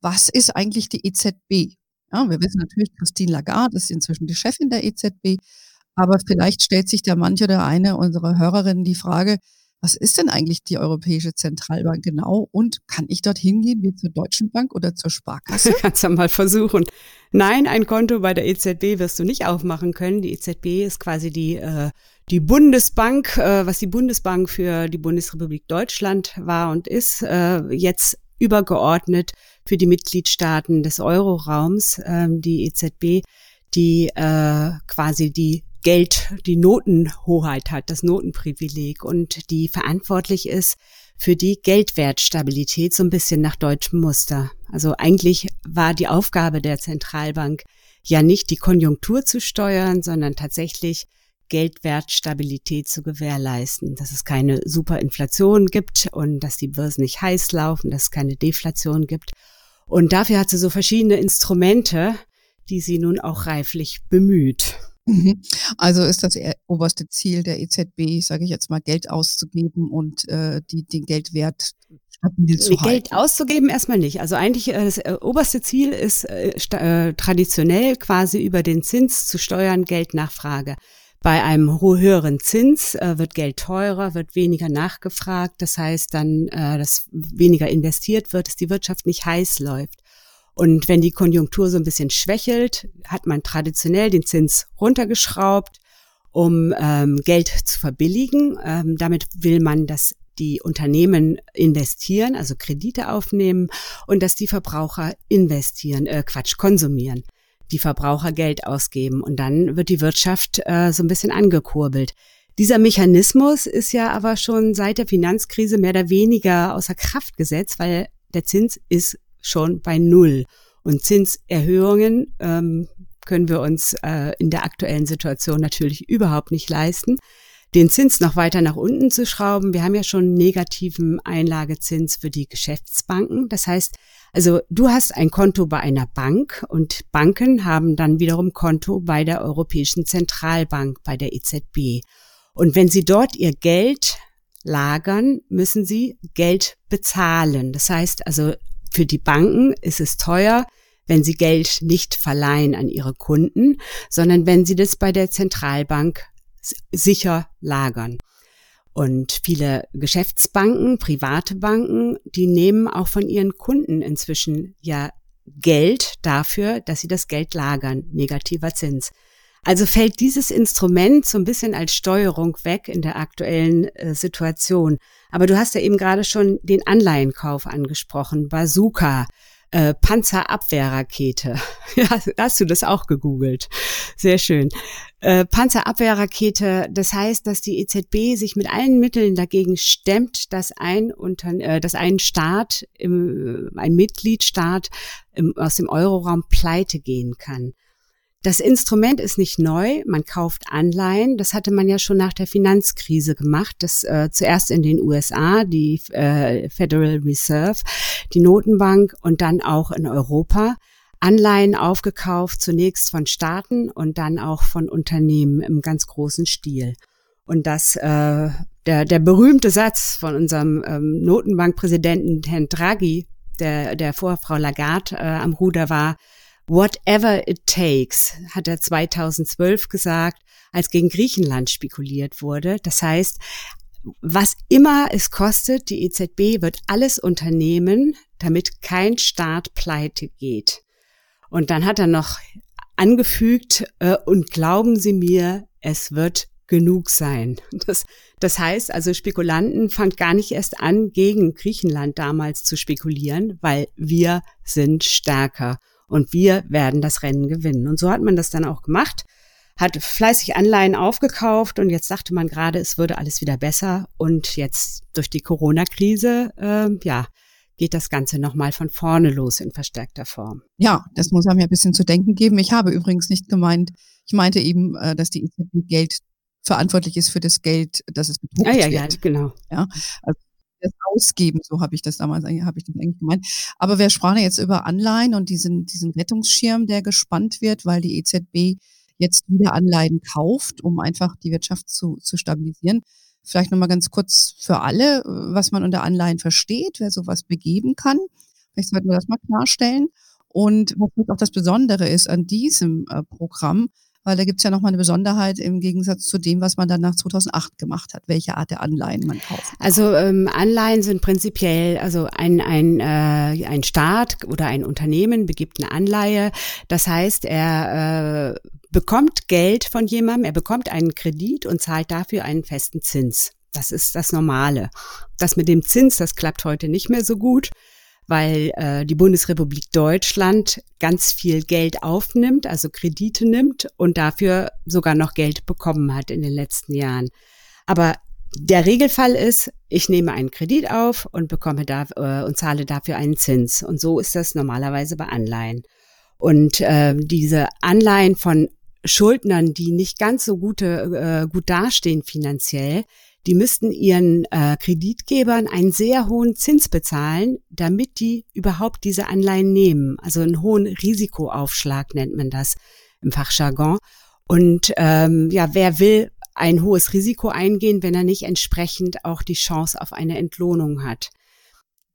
was 0.00 0.28
ist 0.28 0.54
eigentlich 0.54 0.88
die 0.88 1.04
EZB? 1.04 1.74
Ja, 2.12 2.30
wir 2.30 2.40
wissen 2.40 2.60
natürlich, 2.60 2.94
Christine 2.96 3.32
Lagarde 3.32 3.78
ist 3.78 3.90
inzwischen 3.90 4.28
die 4.28 4.36
Chefin 4.36 4.70
der 4.70 4.84
EZB, 4.84 5.38
aber 5.96 6.20
vielleicht 6.24 6.62
stellt 6.62 6.88
sich 6.88 7.02
der 7.02 7.16
manche 7.16 7.44
oder 7.44 7.64
eine 7.64 7.96
unserer 7.96 8.38
Hörerinnen 8.38 8.84
die 8.84 8.94
Frage, 8.94 9.38
was 9.84 9.94
ist 9.94 10.16
denn 10.16 10.30
eigentlich 10.30 10.64
die 10.64 10.78
Europäische 10.78 11.34
Zentralbank 11.34 12.02
genau 12.02 12.48
und 12.52 12.78
kann 12.88 13.04
ich 13.08 13.20
dort 13.20 13.36
hingehen 13.36 13.82
wie 13.82 13.94
zur 13.94 14.08
Deutschen 14.08 14.50
Bank 14.50 14.74
oder 14.74 14.94
zur 14.94 15.10
Sparkasse? 15.10 15.74
Kannst 15.78 16.02
du 16.02 16.08
mal 16.08 16.30
versuchen. 16.30 16.84
Nein, 17.32 17.66
ein 17.66 17.84
Konto 17.84 18.20
bei 18.20 18.32
der 18.32 18.46
EZB 18.46 18.98
wirst 18.98 19.18
du 19.18 19.24
nicht 19.24 19.44
aufmachen 19.44 19.92
können. 19.92 20.22
Die 20.22 20.32
EZB 20.32 20.86
ist 20.86 21.00
quasi 21.00 21.30
die, 21.30 21.56
äh, 21.56 21.90
die 22.30 22.40
Bundesbank, 22.40 23.36
äh, 23.36 23.66
was 23.66 23.78
die 23.78 23.86
Bundesbank 23.86 24.48
für 24.48 24.88
die 24.88 24.96
Bundesrepublik 24.96 25.68
Deutschland 25.68 26.32
war 26.38 26.70
und 26.70 26.88
ist, 26.88 27.20
äh, 27.20 27.62
jetzt 27.70 28.18
übergeordnet 28.38 29.32
für 29.66 29.76
die 29.76 29.86
Mitgliedstaaten 29.86 30.82
des 30.82 30.98
Euroraums, 30.98 31.98
äh, 31.98 32.26
die 32.30 32.64
EZB, 32.64 33.22
die 33.74 34.08
äh, 34.14 34.70
quasi 34.86 35.30
die 35.30 35.62
Geld 35.84 36.30
die 36.46 36.56
Notenhoheit 36.56 37.70
hat, 37.70 37.90
das 37.90 38.02
Notenprivileg 38.02 39.04
und 39.04 39.50
die 39.50 39.68
verantwortlich 39.68 40.48
ist 40.48 40.76
für 41.16 41.36
die 41.36 41.60
Geldwertstabilität 41.62 42.94
so 42.94 43.04
ein 43.04 43.10
bisschen 43.10 43.42
nach 43.42 43.54
deutschem 43.54 44.00
Muster. 44.00 44.50
Also 44.72 44.94
eigentlich 44.96 45.48
war 45.68 45.92
die 45.92 46.08
Aufgabe 46.08 46.62
der 46.62 46.78
Zentralbank 46.78 47.64
ja 48.02 48.22
nicht 48.22 48.48
die 48.48 48.56
Konjunktur 48.56 49.26
zu 49.26 49.42
steuern, 49.42 50.02
sondern 50.02 50.34
tatsächlich 50.34 51.06
Geldwertstabilität 51.50 52.88
zu 52.88 53.02
gewährleisten, 53.02 53.94
dass 53.94 54.10
es 54.10 54.24
keine 54.24 54.60
Superinflation 54.64 55.66
gibt 55.66 56.08
und 56.12 56.40
dass 56.40 56.56
die 56.56 56.68
Börsen 56.68 57.02
nicht 57.02 57.20
heiß 57.20 57.52
laufen, 57.52 57.90
dass 57.90 58.04
es 58.04 58.10
keine 58.10 58.36
Deflation 58.36 59.06
gibt. 59.06 59.32
Und 59.86 60.14
dafür 60.14 60.38
hat 60.38 60.48
sie 60.48 60.56
so 60.56 60.70
verschiedene 60.70 61.16
Instrumente, 61.16 62.14
die 62.70 62.80
sie 62.80 62.98
nun 62.98 63.20
auch 63.20 63.46
reiflich 63.46 64.00
bemüht. 64.08 64.78
Mhm. 65.06 65.42
Also 65.76 66.02
ist 66.02 66.22
das 66.22 66.34
oberste 66.66 67.08
Ziel 67.08 67.42
der 67.42 67.60
EZB, 67.60 68.20
sage 68.22 68.44
ich 68.44 68.50
jetzt 68.50 68.70
mal, 68.70 68.80
Geld 68.80 69.10
auszugeben 69.10 69.90
und 69.90 70.26
äh, 70.28 70.62
die, 70.70 70.84
den 70.84 71.04
Geldwert 71.04 71.72
stabil 72.08 72.58
zu 72.58 72.72
halten? 72.80 72.84
Geld 72.84 73.12
auszugeben 73.12 73.68
erstmal 73.68 73.98
nicht. 73.98 74.20
Also 74.20 74.36
eigentlich 74.36 74.68
äh, 74.68 74.84
das 74.84 74.98
äh, 74.98 75.16
oberste 75.20 75.60
Ziel 75.60 75.90
ist 75.90 76.24
äh, 76.24 76.54
äh, 76.70 77.12
traditionell 77.14 77.96
quasi 77.96 78.42
über 78.42 78.62
den 78.62 78.82
Zins 78.82 79.26
zu 79.26 79.38
steuern, 79.38 79.84
Geldnachfrage. 79.84 80.76
Bei 81.24 81.42
einem 81.42 81.80
höheren 81.80 82.38
Zins 82.38 82.94
äh, 82.94 83.18
wird 83.18 83.34
Geld 83.34 83.56
teurer, 83.56 84.14
wird 84.14 84.34
weniger 84.34 84.68
nachgefragt. 84.68 85.54
Das 85.58 85.78
heißt 85.78 86.12
dann, 86.12 86.48
äh, 86.48 86.78
dass 86.78 87.08
weniger 87.12 87.68
investiert 87.68 88.32
wird, 88.32 88.46
dass 88.46 88.56
die 88.56 88.68
Wirtschaft 88.68 89.06
nicht 89.06 89.24
heiß 89.24 89.58
läuft. 89.58 90.00
Und 90.54 90.88
wenn 90.88 91.00
die 91.00 91.10
Konjunktur 91.10 91.68
so 91.68 91.76
ein 91.76 91.84
bisschen 91.84 92.10
schwächelt, 92.10 92.88
hat 93.06 93.26
man 93.26 93.42
traditionell 93.42 94.10
den 94.10 94.24
Zins 94.24 94.66
runtergeschraubt, 94.80 95.80
um 96.30 96.72
ähm, 96.78 97.20
Geld 97.24 97.48
zu 97.48 97.78
verbilligen. 97.78 98.58
Ähm, 98.64 98.96
damit 98.96 99.26
will 99.36 99.60
man, 99.60 99.86
dass 99.86 100.14
die 100.38 100.60
Unternehmen 100.62 101.38
investieren, 101.52 102.36
also 102.36 102.54
Kredite 102.56 103.10
aufnehmen 103.10 103.68
und 104.06 104.22
dass 104.22 104.34
die 104.34 104.48
Verbraucher 104.48 105.14
investieren, 105.28 106.06
äh, 106.06 106.22
Quatsch, 106.24 106.56
konsumieren, 106.56 107.22
die 107.70 107.78
Verbraucher 107.78 108.32
Geld 108.32 108.66
ausgeben 108.66 109.22
und 109.22 109.36
dann 109.36 109.76
wird 109.76 109.88
die 109.88 110.00
Wirtschaft 110.00 110.60
äh, 110.64 110.92
so 110.92 111.02
ein 111.02 111.08
bisschen 111.08 111.30
angekurbelt. 111.30 112.14
Dieser 112.58 112.78
Mechanismus 112.78 113.66
ist 113.66 113.92
ja 113.92 114.10
aber 114.10 114.36
schon 114.36 114.74
seit 114.74 114.98
der 114.98 115.08
Finanzkrise 115.08 115.78
mehr 115.78 115.90
oder 115.90 116.08
weniger 116.08 116.74
außer 116.74 116.94
Kraft 116.94 117.36
gesetzt, 117.36 117.78
weil 117.78 118.06
der 118.32 118.44
Zins 118.44 118.80
ist 118.88 119.18
schon 119.44 119.80
bei 119.80 119.98
Null. 119.98 120.44
Und 120.82 121.02
Zinserhöhungen 121.02 122.34
ähm, 122.40 122.88
können 123.24 123.48
wir 123.48 123.60
uns 123.60 123.94
äh, 124.02 124.32
in 124.38 124.50
der 124.50 124.64
aktuellen 124.64 125.06
Situation 125.06 125.60
natürlich 125.60 126.08
überhaupt 126.08 126.50
nicht 126.50 126.68
leisten. 126.68 127.16
Den 127.74 127.90
Zins 127.90 128.20
noch 128.20 128.36
weiter 128.36 128.62
nach 128.62 128.76
unten 128.76 129.10
zu 129.10 129.26
schrauben. 129.26 129.72
Wir 129.72 129.82
haben 129.82 129.96
ja 129.96 130.04
schon 130.04 130.34
negativen 130.34 131.18
Einlagezins 131.24 132.16
für 132.16 132.30
die 132.30 132.48
Geschäftsbanken. 132.48 133.48
Das 133.48 133.66
heißt, 133.66 133.96
also 134.32 134.60
du 134.70 134.88
hast 134.88 135.16
ein 135.16 135.30
Konto 135.30 135.66
bei 135.66 135.80
einer 135.80 136.06
Bank 136.06 136.64
und 136.68 137.00
Banken 137.10 137.64
haben 137.64 137.96
dann 137.96 138.20
wiederum 138.20 138.52
Konto 138.52 139.00
bei 139.00 139.24
der 139.24 139.42
Europäischen 139.42 140.06
Zentralbank, 140.06 140.98
bei 141.02 141.16
der 141.16 141.32
EZB. 141.32 142.02
Und 142.52 142.76
wenn 142.76 142.88
sie 142.88 143.04
dort 143.04 143.34
ihr 143.34 143.52
Geld 143.52 144.18
lagern, 144.62 145.40
müssen 145.48 145.84
sie 145.84 146.16
Geld 146.34 146.76
bezahlen. 146.88 147.72
Das 147.72 147.90
heißt 147.90 148.24
also, 148.26 148.54
für 148.94 149.06
die 149.06 149.18
Banken 149.18 149.74
ist 149.82 150.00
es 150.00 150.16
teuer, 150.16 150.66
wenn 151.06 151.24
sie 151.24 151.34
Geld 151.34 151.78
nicht 151.82 152.14
verleihen 152.14 152.74
an 152.74 152.88
ihre 152.88 153.12
Kunden, 153.12 153.78
sondern 154.08 154.46
wenn 154.46 154.64
sie 154.64 154.76
das 154.76 154.96
bei 154.96 155.12
der 155.12 155.30
Zentralbank 155.30 156.24
sicher 156.92 157.48
lagern. 157.60 158.18
Und 158.94 159.40
viele 159.42 159.88
Geschäftsbanken, 159.92 160.98
private 160.98 161.56
Banken, 161.56 162.16
die 162.24 162.46
nehmen 162.46 162.86
auch 162.86 163.08
von 163.08 163.28
ihren 163.28 163.58
Kunden 163.58 164.00
inzwischen 164.00 164.76
ja 164.80 165.10
Geld 165.46 166.14
dafür, 166.22 166.80
dass 166.80 167.00
sie 167.00 167.08
das 167.08 167.26
Geld 167.26 167.54
lagern, 167.54 168.04
negativer 168.12 168.72
Zins. 168.72 169.10
Also 169.64 169.86
fällt 169.86 170.20
dieses 170.20 170.50
Instrument 170.50 171.26
so 171.26 171.38
ein 171.38 171.44
bisschen 171.44 171.74
als 171.74 171.94
Steuerung 171.94 172.56
weg 172.64 172.88
in 172.88 173.00
der 173.02 173.16
aktuellen 173.16 173.84
äh, 173.96 174.14
Situation. 174.14 174.98
Aber 175.34 175.48
du 175.48 175.58
hast 175.58 175.74
ja 175.74 175.80
eben 175.80 175.96
gerade 175.96 176.22
schon 176.22 176.60
den 176.62 176.86
Anleihenkauf 176.86 177.66
angesprochen, 177.66 178.48
Bazooka, 178.48 179.26
äh, 179.72 179.92
Panzerabwehrrakete. 179.92 181.56
Ja, 181.96 182.08
hast 182.38 182.60
du 182.60 182.64
das 182.64 182.82
auch 182.82 183.06
gegoogelt? 183.06 183.68
Sehr 184.16 184.38
schön. 184.38 184.68
Äh, 185.20 185.44
Panzerabwehrrakete, 185.44 186.88
das 186.90 187.12
heißt, 187.12 187.46
dass 187.48 187.60
die 187.60 187.80
EZB 187.80 188.36
sich 188.36 188.54
mit 188.54 188.72
allen 188.72 189.00
Mitteln 189.00 189.34
dagegen 189.34 189.76
stemmt, 189.76 190.52
dass 190.52 190.70
ein, 190.70 191.12
Unter 191.12 191.52
äh, 191.60 191.80
dass 191.80 191.96
ein 191.96 192.20
Staat, 192.20 192.84
im, 192.96 193.70
ein 193.76 193.94
Mitgliedstaat 193.94 194.90
im, 195.34 195.52
aus 195.56 195.74
dem 195.74 195.88
Euroraum 195.88 196.44
pleite 196.48 197.00
gehen 197.00 197.34
kann. 197.38 197.74
Das 198.44 198.60
Instrument 198.60 199.20
ist 199.20 199.38
nicht 199.38 199.58
neu, 199.58 200.02
man 200.06 200.26
kauft 200.26 200.64
Anleihen. 200.68 201.38
Das 201.38 201.54
hatte 201.54 201.72
man 201.72 201.88
ja 201.88 201.98
schon 201.98 202.18
nach 202.18 202.34
der 202.34 202.46
Finanzkrise 202.46 203.34
gemacht. 203.34 203.76
Das 203.78 204.04
äh, 204.04 204.28
zuerst 204.30 204.70
in 204.70 204.82
den 204.82 205.00
USA, 205.00 205.64
die 205.64 206.02
äh, 206.10 206.68
Federal 206.68 207.22
Reserve, 207.24 207.80
die 208.34 208.40
Notenbank 208.40 209.14
und 209.22 209.40
dann 209.40 209.62
auch 209.62 209.92
in 209.92 210.06
Europa. 210.06 210.76
Anleihen 211.20 211.74
aufgekauft, 211.74 212.60
zunächst 212.60 213.10
von 213.10 213.24
Staaten 213.24 213.90
und 213.90 214.18
dann 214.18 214.38
auch 214.38 214.62
von 214.62 214.90
Unternehmen 214.90 215.62
im 215.62 215.80
ganz 215.80 216.06
großen 216.06 216.44
Stil. 216.44 216.92
Und 217.46 217.66
das 217.66 217.96
äh, 217.96 218.50
der, 218.84 219.06
der 219.06 219.20
berühmte 219.20 219.70
Satz 219.70 220.16
von 220.16 220.36
unserem 220.36 220.84
ähm, 220.86 221.24
Notenbankpräsidenten 221.24 222.42
Herrn 222.46 222.68
Draghi, 222.68 223.26
der, 223.58 223.96
der 223.96 224.12
vor 224.12 224.36
Frau 224.36 224.58
Lagarde 224.58 225.16
äh, 225.16 225.22
am 225.22 225.54
Ruder 225.54 225.88
war, 225.88 226.16
Whatever 226.66 227.46
it 227.46 227.66
takes, 227.66 228.34
hat 228.54 228.68
er 228.68 228.80
2012 228.80 229.88
gesagt, 229.88 230.42
als 230.72 230.90
gegen 230.90 231.08
Griechenland 231.08 231.70
spekuliert 231.70 232.40
wurde. 232.42 232.78
Das 232.82 233.02
heißt, 233.02 233.38
was 234.20 234.56
immer 234.68 235.08
es 235.12 235.30
kostet, 235.30 235.90
die 235.90 236.04
EZB 236.04 236.62
wird 236.62 236.78
alles 236.86 237.18
unternehmen, 237.18 238.16
damit 238.38 238.82
kein 238.82 239.18
Staat 239.18 239.74
pleite 239.74 240.28
geht. 240.28 240.82
Und 241.50 241.70
dann 241.70 241.84
hat 241.84 241.98
er 241.98 242.06
noch 242.06 242.38
angefügt, 242.96 243.84
äh, 243.98 244.16
und 244.26 244.50
glauben 244.50 244.96
Sie 244.96 245.12
mir, 245.12 245.66
es 245.80 246.12
wird 246.12 246.48
genug 246.66 247.10
sein. 247.10 247.56
Das, 247.86 248.04
das 248.40 248.58
heißt 248.58 248.92
also, 248.92 249.12
Spekulanten 249.14 249.90
fangen 249.90 250.16
gar 250.16 250.34
nicht 250.34 250.52
erst 250.52 250.80
an, 250.80 251.12
gegen 251.12 251.54
Griechenland 251.54 252.18
damals 252.18 252.64
zu 252.64 252.76
spekulieren, 252.76 253.58
weil 253.60 253.88
wir 253.96 254.42
sind 254.64 255.04
stärker 255.04 255.78
und 256.08 256.32
wir 256.32 256.64
werden 256.68 257.00
das 257.00 257.22
Rennen 257.22 257.48
gewinnen. 257.48 257.88
Und 257.88 257.98
so 257.98 258.10
hat 258.10 258.22
man 258.22 258.36
das 258.36 258.50
dann 258.50 258.64
auch 258.64 258.82
gemacht, 258.82 259.24
hat 259.76 260.00
fleißig 260.00 260.56
Anleihen 260.56 260.94
aufgekauft 260.94 261.78
und 261.78 261.90
jetzt 261.90 262.10
dachte 262.10 262.32
man 262.32 262.46
gerade, 262.46 262.78
es 262.78 262.96
würde 262.96 263.18
alles 263.18 263.40
wieder 263.40 263.56
besser 263.56 264.08
und 264.16 264.56
jetzt 264.56 265.02
durch 265.14 265.28
die 265.28 265.40
Corona-Krise, 265.40 266.52
äh, 266.56 266.88
ja, 267.02 267.26
geht 267.76 267.92
das 267.92 268.08
Ganze 268.08 268.38
nochmal 268.38 268.70
von 268.70 268.88
vorne 268.88 269.30
los 269.30 269.60
in 269.60 269.72
verstärkter 269.72 270.26
Form. 270.26 270.62
Ja, 270.78 271.04
das 271.14 271.32
muss 271.32 271.46
einem 271.46 271.58
ja 271.58 271.66
ein 271.66 271.70
bisschen 271.70 271.92
zu 271.92 272.04
denken 272.04 272.34
geben. 272.34 272.58
Ich 272.58 272.72
habe 272.72 272.92
übrigens 272.92 273.28
nicht 273.30 273.48
gemeint, 273.48 273.90
ich 274.26 274.32
meinte 274.32 274.60
eben, 274.60 274.94
äh, 274.96 275.16
dass 275.16 275.30
die 275.30 275.44
EZB 275.44 275.88
Geld 275.88 276.18
verantwortlich 276.62 277.16
ist 277.16 277.28
für 277.28 277.40
das 277.40 277.60
Geld, 277.60 278.02
dass 278.06 278.28
es 278.28 278.38
bedruckt 278.38 278.68
ah, 278.68 278.72
ja, 278.72 278.90
wird. 278.90 279.12
Ja, 279.14 279.18
genau. 279.20 279.52
Ja, 279.70 279.88
also 280.22 280.40
das 280.84 280.92
Ausgeben, 281.12 281.60
so 281.62 281.80
habe 281.80 281.94
ich 281.94 282.02
das 282.02 282.16
damals 282.16 282.44
habe 282.44 282.78
ich 282.78 282.84
das 282.84 282.94
eigentlich 282.96 283.18
gemeint. 283.18 283.46
Aber 283.78 283.98
wir 283.98 284.10
sprachen 284.10 284.38
jetzt 284.38 284.58
über 284.58 284.86
Anleihen 284.86 285.34
und 285.34 285.48
diesen, 285.48 285.86
diesen 285.86 286.12
Rettungsschirm, 286.12 286.86
der 286.86 287.02
gespannt 287.02 287.60
wird, 287.60 287.84
weil 287.86 288.00
die 288.00 288.18
EZB 288.18 288.78
jetzt 289.18 289.44
wieder 289.48 289.72
Anleihen 289.74 290.20
kauft, 290.20 290.82
um 290.82 291.00
einfach 291.00 291.36
die 291.36 291.50
Wirtschaft 291.50 291.88
zu, 291.88 292.18
zu 292.20 292.36
stabilisieren. 292.36 293.02
Vielleicht 293.42 293.70
nochmal 293.70 293.88
ganz 293.88 294.10
kurz 294.10 294.54
für 294.58 294.80
alle, 294.80 295.22
was 295.24 295.70
man 295.70 295.84
unter 295.84 296.02
Anleihen 296.02 296.38
versteht, 296.38 296.98
wer 296.98 297.10
sowas 297.10 297.42
begeben 297.42 297.94
kann. 297.94 298.18
Vielleicht 298.72 298.90
sollten 298.90 299.08
wir 299.08 299.14
das 299.14 299.28
mal 299.28 299.38
klarstellen. 299.46 300.08
Und 300.48 300.94
was 300.96 301.28
auch 301.28 301.36
das 301.36 301.50
Besondere 301.50 302.08
ist 302.08 302.30
an 302.30 302.46
diesem 302.46 303.06
äh, 303.10 303.22
Programm, 303.22 303.88
weil 304.24 304.36
da 304.36 304.44
gibt's 304.44 304.62
ja 304.62 304.70
nochmal 304.70 304.90
eine 304.90 304.96
Besonderheit 304.96 305.58
im 305.58 305.80
Gegensatz 305.80 306.26
zu 306.26 306.38
dem, 306.38 306.60
was 306.60 306.76
man 306.76 306.88
dann 306.88 307.00
nach 307.00 307.14
2008 307.14 307.78
gemacht 307.78 308.14
hat, 308.14 308.22
welche 308.26 308.56
Art 308.56 308.70
der 308.70 308.80
Anleihen 308.80 309.26
man 309.26 309.40
kauft. 309.40 309.72
Also 309.78 310.14
ähm, 310.14 310.48
Anleihen 310.52 311.02
sind 311.02 311.20
prinzipiell, 311.20 311.98
also 311.98 312.28
ein, 312.34 312.60
ein, 312.60 313.00
äh, 313.00 313.66
ein 313.66 313.82
Staat 313.82 314.44
oder 314.46 314.66
ein 314.66 314.84
Unternehmen 314.84 315.46
begibt 315.46 315.80
eine 315.80 315.92
Anleihe. 315.92 316.50
Das 316.88 317.06
heißt, 317.06 317.44
er 317.44 318.54
äh, 318.54 318.68
bekommt 318.90 319.48
Geld 319.48 319.84
von 319.84 320.06
jemandem, 320.06 320.46
er 320.46 320.52
bekommt 320.52 320.90
einen 320.90 321.14
Kredit 321.14 321.66
und 321.66 321.82
zahlt 321.82 322.10
dafür 322.10 322.44
einen 322.44 322.64
festen 322.64 323.02
Zins. 323.02 323.52
Das 323.72 323.90
ist 323.90 324.14
das 324.14 324.32
Normale. 324.32 324.88
Das 325.38 325.56
mit 325.56 325.68
dem 325.68 325.82
Zins, 325.82 326.16
das 326.16 326.34
klappt 326.34 326.64
heute 326.64 326.88
nicht 326.88 327.10
mehr 327.10 327.24
so 327.24 327.36
gut 327.36 327.70
weil 328.26 328.72
äh, 328.74 329.04
die 329.04 329.14
Bundesrepublik 329.14 329.90
Deutschland 329.92 330.82
ganz 330.98 331.32
viel 331.32 331.62
Geld 331.62 332.02
aufnimmt, 332.02 332.66
also 332.66 332.88
Kredite 332.90 333.46
nimmt 333.46 333.88
und 333.96 334.16
dafür 334.16 334.70
sogar 334.86 335.14
noch 335.14 335.34
Geld 335.34 335.66
bekommen 335.66 336.14
hat 336.14 336.30
in 336.30 336.42
den 336.42 336.52
letzten 336.52 336.94
Jahren. 336.94 337.28
Aber 337.86 338.14
der 338.56 338.86
Regelfall 338.86 339.32
ist, 339.32 339.70
ich 339.88 340.08
nehme 340.08 340.32
einen 340.32 340.50
Kredit 340.50 340.90
auf 340.90 341.26
und 341.32 341.48
bekomme 341.48 341.84
da 341.84 342.06
äh, 342.16 342.44
und 342.44 342.56
zahle 342.56 342.86
dafür 342.86 343.16
einen 343.16 343.36
Zins. 343.36 343.82
Und 343.82 344.00
so 344.00 344.20
ist 344.20 344.34
das 344.34 344.54
normalerweise 344.54 345.16
bei 345.16 345.26
Anleihen. 345.26 345.82
Und 346.38 346.80
äh, 346.80 347.14
diese 347.16 347.68
Anleihen 347.80 348.36
von 348.36 348.68
Schuldnern, 349.04 349.74
die 349.74 349.92
nicht 349.92 350.18
ganz 350.18 350.44
so 350.44 350.56
gute, 350.56 351.44
äh, 351.44 351.48
gut 351.52 351.68
dastehen 351.68 352.22
finanziell, 352.22 353.04
die 353.46 353.54
müssten 353.54 353.92
ihren 353.92 354.44
äh, 354.50 354.76
Kreditgebern 354.78 355.66
einen 355.66 355.92
sehr 355.92 356.28
hohen 356.28 356.56
Zins 356.56 356.88
bezahlen, 356.88 357.58
damit 357.70 358.20
die 358.20 358.46
überhaupt 358.54 359.04
diese 359.04 359.28
Anleihen 359.28 359.72
nehmen. 359.72 360.16
Also 360.20 360.40
einen 360.40 360.62
hohen 360.62 360.86
Risikoaufschlag 360.86 362.14
nennt 362.14 362.34
man 362.36 362.50
das 362.50 362.76
im 363.20 363.32
Fachjargon. 363.32 363.98
Und 364.48 364.92
ähm, 364.96 365.50
ja, 365.50 365.70
wer 365.72 365.98
will 365.98 366.30
ein 366.54 366.82
hohes 366.82 367.12
Risiko 367.12 367.48
eingehen, 367.48 368.02
wenn 368.02 368.14
er 368.14 368.24
nicht 368.24 368.44
entsprechend 368.44 369.24
auch 369.24 369.42
die 369.42 369.54
Chance 369.54 370.00
auf 370.00 370.12
eine 370.12 370.38
Entlohnung 370.38 371.04
hat? 371.04 371.30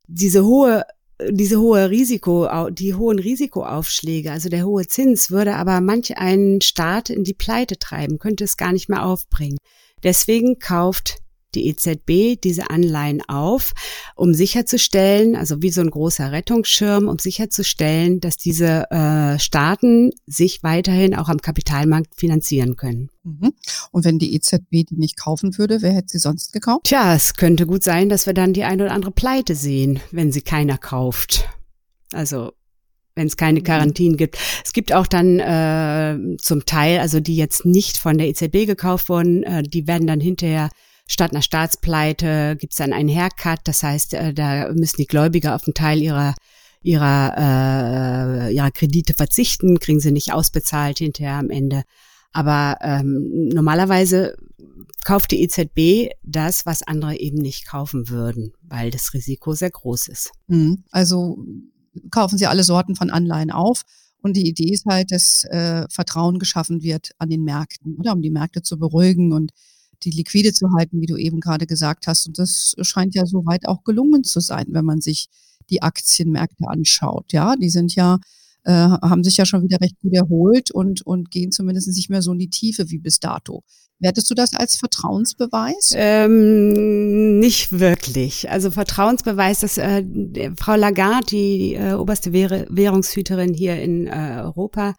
Diese 0.08 0.46
hohe 0.46 0.84
diese 1.30 1.60
hohe 1.60 1.90
Risiko, 1.90 2.70
die 2.70 2.96
hohen 2.96 3.20
Risikoaufschläge, 3.20 4.32
also 4.32 4.48
der 4.48 4.66
hohe 4.66 4.88
Zins 4.88 5.32
würde 5.32 5.56
aber 5.56 5.82
manch 5.82 6.18
einen 6.18 6.62
Staat 6.62 7.10
in 7.10 7.26
die 7.26 7.34
Pleite 7.34 7.78
treiben, 7.78 8.20
könnte 8.20 8.46
es 8.46 8.56
gar 8.56 8.72
nicht 8.72 8.88
mehr 8.88 9.04
aufbringen. 9.04 9.58
Deswegen 10.04 10.60
kauft 10.60 11.18
die 11.56 11.68
EZB 11.68 12.40
diese 12.42 12.70
Anleihen 12.70 13.22
auf, 13.28 13.74
um 14.16 14.34
sicherzustellen, 14.34 15.36
also 15.36 15.62
wie 15.62 15.72
so 15.72 15.82
ein 15.82 15.90
großer 15.90 16.32
Rettungsschirm, 16.32 17.08
um 17.08 17.18
sicherzustellen, 17.18 18.20
dass 18.20 18.38
diese 18.38 18.90
äh, 18.92 19.40
Staaten 19.40 20.12
sich 20.28 20.62
weiterhin 20.64 21.16
auch 21.16 21.30
am 21.30 21.40
Kapitalmarkt 21.40 22.16
finanzieren 22.16 22.76
können. 22.76 23.10
Mhm. 23.24 23.54
Und 23.92 24.06
wenn 24.06 24.20
die 24.20 24.36
EZB 24.36 24.86
die 24.90 24.98
nicht 24.98 25.18
kaufen 25.18 25.58
würde, 25.58 25.82
wer 25.82 25.94
hätte 25.94 26.10
sie 26.10 26.20
sonst 26.20 26.54
gekauft? 26.54 26.86
Tja, 26.86 27.16
es 27.16 27.34
könnte 27.34 27.66
gut 27.66 27.84
sein, 27.84 28.10
dass 28.10 28.26
wir 28.26 28.34
dann 28.34 28.54
die 28.54 28.64
eine 28.64 28.84
oder 28.84 28.94
andere 28.94 29.12
Pleite 29.12 29.56
sehen, 29.56 30.00
wenn 30.12 30.32
sie 30.32 30.42
keiner 30.42 30.78
kauft. 30.78 31.50
Also 32.14 32.54
wenn 33.16 33.28
es 33.28 33.38
keine 33.38 33.62
Garantien 33.62 34.18
gibt. 34.18 34.38
Es 34.64 34.74
gibt 34.74 34.94
auch 34.94 35.08
dann 35.08 35.40
äh, 35.40 36.38
zum 36.38 36.66
Teil, 36.66 37.00
also 37.00 37.20
die 37.20 37.36
jetzt 37.36 37.66
nicht 37.66 37.98
von 37.98 38.18
der 38.18 38.28
EZB 38.28 38.66
gekauft 38.66 39.10
wurden, 39.10 39.44
äh, 39.44 39.64
die 39.64 39.88
werden 39.88 40.08
dann 40.08 40.22
hinterher 40.22 40.70
statt 41.10 41.32
einer 41.32 41.42
Staatspleite 41.42 42.56
gibt 42.56 42.74
es 42.74 42.78
dann 42.78 42.94
einen 42.94 43.10
Haircut. 43.10 43.60
Das 43.64 43.84
heißt, 43.84 44.14
äh, 44.14 44.34
da 44.34 44.72
müssen 44.72 44.98
die 44.98 45.08
Gläubiger 45.08 45.56
auf 45.56 45.64
einen 45.66 45.74
Teil 45.74 46.02
ihrer 46.02 46.36
ihrer 46.82 48.48
äh, 48.48 48.54
ihrer 48.54 48.72
Kredite 48.72 49.14
verzichten, 49.14 49.80
kriegen 49.80 50.00
sie 50.00 50.12
nicht 50.12 50.32
ausbezahlt 50.32 51.00
hinterher 51.00 51.34
am 51.34 51.50
Ende. 51.50 51.84
Aber 52.32 52.78
ähm, 52.82 53.50
normalerweise 53.50 54.38
kauft 55.04 55.32
die 55.32 55.42
EZB 55.42 56.14
das, 56.24 56.66
was 56.66 56.84
andere 56.84 57.18
eben 57.18 57.38
nicht 57.38 57.68
kaufen 57.68 58.10
würden, 58.10 58.54
weil 58.62 58.92
das 58.92 59.14
Risiko 59.14 59.54
sehr 59.54 59.72
groß 59.72 60.08
ist. 60.10 60.32
Mhm. 60.48 60.84
Also 60.92 61.38
kaufen 62.12 62.38
sie 62.38 62.48
alle 62.48 62.64
Sorten 62.64 62.96
von 62.96 63.10
Anleihen 63.10 63.52
auf. 63.52 63.84
Und 64.22 64.36
die 64.36 64.48
Idee 64.48 64.72
ist 64.74 64.86
halt, 64.86 65.12
dass 65.12 65.46
äh, 65.46 65.86
Vertrauen 65.90 66.40
geschaffen 66.40 66.84
wird 66.84 67.12
an 67.20 67.30
den 67.30 67.44
Märkten, 67.44 67.96
oder 67.98 68.14
um 68.14 68.22
die 68.22 68.32
Märkte 68.32 68.62
zu 68.62 68.78
beruhigen 68.78 69.32
und 69.32 69.52
die 70.04 70.12
liquide 70.12 70.54
zu 70.54 70.68
halten, 70.78 71.02
wie 71.02 71.06
du 71.06 71.18
eben 71.18 71.40
gerade 71.40 71.68
gesagt 71.68 72.08
hast. 72.08 72.28
Und 72.28 72.38
das 72.38 72.76
scheint 72.82 73.16
ja 73.16 73.26
soweit 73.26 73.68
auch 73.68 73.84
gelungen 73.84 74.24
zu 74.24 74.40
sein, 74.40 74.68
wenn 74.70 74.86
man 74.86 75.02
sich 75.02 75.28
die 75.70 75.82
Aktienmärkte 75.82 76.68
anschaut. 76.68 77.32
Ja, 77.32 77.56
die 77.56 77.70
sind 77.70 77.96
ja 77.96 78.20
äh, 78.70 78.72
haben 79.02 79.24
sich 79.24 79.38
ja 79.38 79.48
schon 79.48 79.64
wieder 79.64 79.82
recht 79.82 80.00
gut 80.00 80.14
erholt 80.14 80.70
und, 80.70 81.02
und 81.02 81.32
gehen 81.32 81.52
zumindest 81.52 81.88
nicht 81.88 82.10
mehr 82.12 82.22
so 82.22 82.32
in 82.34 82.38
die 82.38 82.52
Tiefe 82.52 82.90
wie 82.90 83.00
bis 83.00 83.20
dato. 83.20 83.64
Wertest 83.98 84.30
du 84.30 84.36
das 84.36 84.54
als 84.54 84.78
Vertrauensbeweis? 84.78 85.94
Ähm, 85.96 87.40
nicht 87.40 87.72
wirklich. 87.72 88.50
Also 88.50 88.70
Vertrauensbeweis, 88.70 89.62
dass 89.62 89.80
äh, 89.80 90.04
Frau 90.56 90.76
Lagarde, 90.76 91.26
die 91.32 91.74
äh, 91.74 91.94
oberste 91.94 92.32
Währ 92.32 92.68
Währungshüterin 92.70 93.56
hier 93.56 93.82
in 93.82 94.06
äh, 94.06 94.42
Europa, 94.44 94.94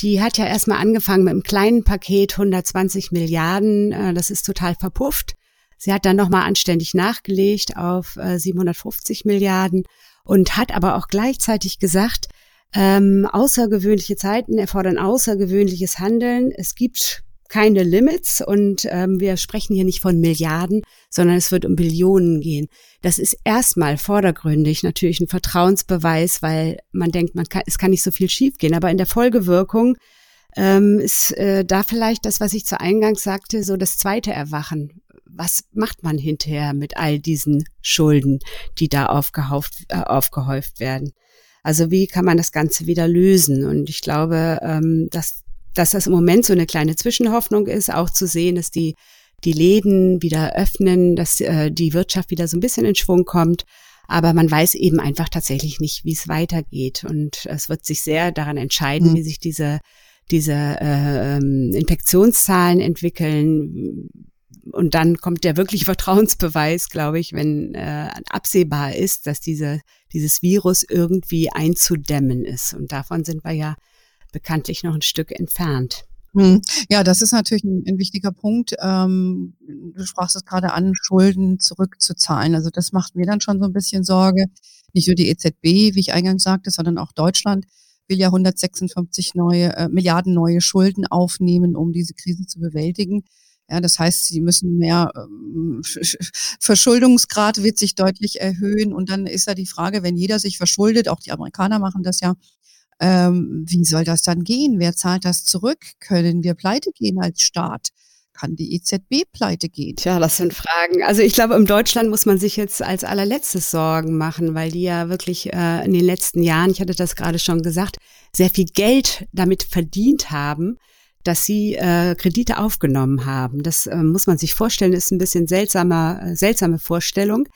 die 0.00 0.20
hat 0.20 0.36
ja 0.36 0.46
erstmal 0.46 0.78
angefangen 0.78 1.24
mit 1.24 1.30
einem 1.30 1.42
kleinen 1.44 1.84
Paket, 1.84 2.32
120 2.32 3.12
Milliarden. 3.12 3.92
Äh, 3.92 4.14
das 4.14 4.30
ist 4.30 4.44
total 4.44 4.74
verpufft. 4.74 5.34
Sie 5.78 5.92
hat 5.92 6.04
dann 6.04 6.16
nochmal 6.16 6.42
anständig 6.42 6.92
nachgelegt 6.94 7.76
auf 7.76 8.16
äh, 8.16 8.38
750 8.38 9.24
Milliarden 9.24 9.84
und 10.24 10.56
hat 10.56 10.74
aber 10.74 10.96
auch 10.96 11.06
gleichzeitig 11.06 11.78
gesagt, 11.78 12.28
ähm, 12.76 13.26
außergewöhnliche 13.30 14.16
Zeiten 14.16 14.58
erfordern 14.58 14.98
außergewöhnliches 14.98 15.98
Handeln. 15.98 16.52
Es 16.54 16.74
gibt 16.74 17.24
keine 17.48 17.84
Limits 17.84 18.42
und 18.42 18.86
ähm, 18.90 19.18
wir 19.18 19.36
sprechen 19.36 19.74
hier 19.74 19.84
nicht 19.84 20.00
von 20.00 20.20
Milliarden, 20.20 20.82
sondern 21.08 21.36
es 21.36 21.52
wird 21.52 21.64
um 21.64 21.76
Billionen 21.76 22.40
gehen. 22.40 22.68
Das 23.02 23.18
ist 23.18 23.38
erstmal 23.44 23.96
vordergründig 23.96 24.82
natürlich 24.82 25.20
ein 25.20 25.28
Vertrauensbeweis, 25.28 26.42
weil 26.42 26.78
man 26.92 27.12
denkt, 27.12 27.34
man 27.34 27.46
kann, 27.46 27.62
es 27.66 27.78
kann 27.78 27.92
nicht 27.92 28.02
so 28.02 28.10
viel 28.10 28.28
schiefgehen. 28.28 28.74
Aber 28.74 28.90
in 28.90 28.98
der 28.98 29.06
Folgewirkung 29.06 29.96
ähm, 30.56 30.98
ist 30.98 31.36
äh, 31.36 31.64
da 31.64 31.82
vielleicht 31.82 32.26
das, 32.26 32.40
was 32.40 32.52
ich 32.52 32.66
zu 32.66 32.80
Eingangs 32.80 33.22
sagte, 33.22 33.62
so 33.62 33.76
das 33.76 33.96
zweite 33.96 34.32
Erwachen. 34.32 35.00
Was 35.24 35.64
macht 35.72 36.02
man 36.02 36.18
hinterher 36.18 36.74
mit 36.74 36.96
all 36.96 37.20
diesen 37.20 37.64
Schulden, 37.80 38.40
die 38.78 38.88
da 38.88 39.06
aufgehauft, 39.06 39.84
äh, 39.88 39.96
aufgehäuft 39.96 40.80
werden? 40.80 41.12
Also 41.66 41.90
wie 41.90 42.06
kann 42.06 42.24
man 42.24 42.36
das 42.36 42.52
Ganze 42.52 42.86
wieder 42.86 43.08
lösen? 43.08 43.66
Und 43.66 43.90
ich 43.90 44.00
glaube, 44.00 44.60
ähm, 44.62 45.08
dass 45.10 45.42
dass 45.74 45.90
das 45.90 46.06
im 46.06 46.12
Moment 46.12 46.44
so 46.46 46.52
eine 46.52 46.64
kleine 46.64 46.94
Zwischenhoffnung 46.94 47.66
ist, 47.66 47.92
auch 47.92 48.08
zu 48.08 48.28
sehen, 48.28 48.54
dass 48.54 48.70
die, 48.70 48.94
die 49.42 49.52
Läden 49.52 50.22
wieder 50.22 50.54
öffnen, 50.54 51.16
dass 51.16 51.40
äh, 51.40 51.72
die 51.72 51.92
Wirtschaft 51.92 52.30
wieder 52.30 52.46
so 52.46 52.56
ein 52.56 52.60
bisschen 52.60 52.86
in 52.86 52.94
Schwung 52.94 53.24
kommt. 53.24 53.64
Aber 54.06 54.32
man 54.32 54.48
weiß 54.48 54.76
eben 54.76 55.00
einfach 55.00 55.28
tatsächlich 55.28 55.80
nicht, 55.80 56.04
wie 56.04 56.12
es 56.12 56.28
weitergeht. 56.28 57.02
Und 57.02 57.46
es 57.46 57.68
wird 57.68 57.84
sich 57.84 58.00
sehr 58.00 58.30
daran 58.30 58.58
entscheiden, 58.58 59.10
mhm. 59.10 59.16
wie 59.16 59.22
sich 59.24 59.40
diese, 59.40 59.80
diese 60.30 60.52
äh, 60.52 61.36
ähm, 61.36 61.72
Infektionszahlen 61.74 62.78
entwickeln. 62.78 64.08
Und 64.72 64.94
dann 64.94 65.16
kommt 65.18 65.44
der 65.44 65.56
wirklich 65.56 65.84
Vertrauensbeweis, 65.84 66.88
glaube 66.88 67.18
ich, 67.18 67.32
wenn 67.32 67.74
äh, 67.74 68.10
absehbar 68.30 68.94
ist, 68.94 69.26
dass 69.26 69.40
diese, 69.40 69.80
dieses 70.12 70.42
Virus 70.42 70.84
irgendwie 70.88 71.50
einzudämmen 71.50 72.44
ist. 72.44 72.74
Und 72.74 72.92
davon 72.92 73.24
sind 73.24 73.44
wir 73.44 73.52
ja 73.52 73.76
bekanntlich 74.32 74.82
noch 74.82 74.94
ein 74.94 75.02
Stück 75.02 75.30
entfernt. 75.30 76.04
Hm. 76.34 76.60
Ja, 76.90 77.02
das 77.02 77.22
ist 77.22 77.32
natürlich 77.32 77.64
ein, 77.64 77.84
ein 77.88 77.98
wichtiger 77.98 78.32
Punkt. 78.32 78.74
Ähm, 78.80 79.54
du 79.96 80.04
sprachst 80.04 80.36
es 80.36 80.44
gerade 80.44 80.72
an, 80.72 80.92
Schulden 80.94 81.58
zurückzuzahlen. 81.60 82.54
Also 82.54 82.68
das 82.70 82.92
macht 82.92 83.16
mir 83.16 83.24
dann 83.24 83.40
schon 83.40 83.58
so 83.58 83.64
ein 83.64 83.72
bisschen 83.72 84.04
Sorge. 84.04 84.46
Nicht 84.92 85.06
nur 85.06 85.14
die 85.14 85.28
EZB, 85.28 85.94
wie 85.94 86.00
ich 86.00 86.12
eingangs 86.12 86.42
sagte, 86.42 86.70
sondern 86.70 86.98
auch 86.98 87.12
Deutschland 87.12 87.66
will 88.08 88.18
ja 88.18 88.28
156 88.28 89.34
neue 89.34 89.74
äh, 89.76 89.88
Milliarden 89.88 90.34
neue 90.34 90.60
Schulden 90.60 91.06
aufnehmen, 91.06 91.74
um 91.74 91.92
diese 91.92 92.14
Krise 92.14 92.46
zu 92.46 92.60
bewältigen. 92.60 93.24
Ja, 93.68 93.80
das 93.80 93.98
heißt, 93.98 94.26
sie 94.26 94.40
müssen 94.40 94.78
mehr 94.78 95.10
ähm, 95.16 95.82
Verschuldungsgrad 96.60 97.62
wird 97.62 97.78
sich 97.78 97.96
deutlich 97.96 98.40
erhöhen 98.40 98.92
und 98.92 99.10
dann 99.10 99.26
ist 99.26 99.48
ja 99.48 99.54
die 99.54 99.66
Frage, 99.66 100.02
wenn 100.02 100.16
jeder 100.16 100.38
sich 100.38 100.56
verschuldet, 100.56 101.08
auch 101.08 101.20
die 101.20 101.32
Amerikaner 101.32 101.80
machen 101.80 102.04
das 102.04 102.20
ja, 102.20 102.34
ähm, 103.00 103.64
wie 103.66 103.84
soll 103.84 104.04
das 104.04 104.22
dann 104.22 104.44
gehen? 104.44 104.78
Wer 104.78 104.94
zahlt 104.94 105.24
das 105.24 105.44
zurück? 105.44 105.78
Können 106.00 106.44
wir 106.44 106.54
pleite 106.54 106.90
gehen 106.92 107.20
als 107.20 107.42
Staat? 107.42 107.88
Kann 108.32 108.54
die 108.54 108.74
EZB 108.74 109.24
pleite 109.32 109.68
gehen? 109.68 109.96
Tja, 109.96 110.18
das 110.18 110.36
sind 110.36 110.52
Fragen. 110.52 111.02
Also 111.02 111.22
ich 111.22 111.32
glaube, 111.32 111.54
in 111.54 111.66
Deutschland 111.66 112.10
muss 112.10 112.26
man 112.26 112.38
sich 112.38 112.56
jetzt 112.56 112.82
als 112.82 113.02
allerletztes 113.02 113.70
Sorgen 113.70 114.16
machen, 114.16 114.54
weil 114.54 114.70
die 114.70 114.82
ja 114.82 115.08
wirklich 115.08 115.52
äh, 115.52 115.84
in 115.84 115.92
den 115.92 116.04
letzten 116.04 116.42
Jahren, 116.42 116.70
ich 116.70 116.80
hatte 116.80 116.94
das 116.94 117.16
gerade 117.16 117.38
schon 117.38 117.62
gesagt, 117.62 117.96
sehr 118.34 118.50
viel 118.50 118.66
Geld 118.66 119.26
damit 119.32 119.62
verdient 119.62 120.30
haben, 120.30 120.76
dass 121.26 121.44
sie 121.44 121.74
äh, 121.74 122.14
Kredite 122.14 122.58
aufgenommen 122.58 123.26
haben. 123.26 123.62
Das 123.62 123.86
äh, 123.86 123.96
muss 123.96 124.26
man 124.26 124.38
sich 124.38 124.54
vorstellen, 124.54 124.92
ist 124.92 125.10
ein 125.10 125.18
bisschen 125.18 125.46
seltsamer, 125.46 126.20
äh, 126.22 126.36
seltsame 126.36 126.78
Vorstellung. 126.78 127.48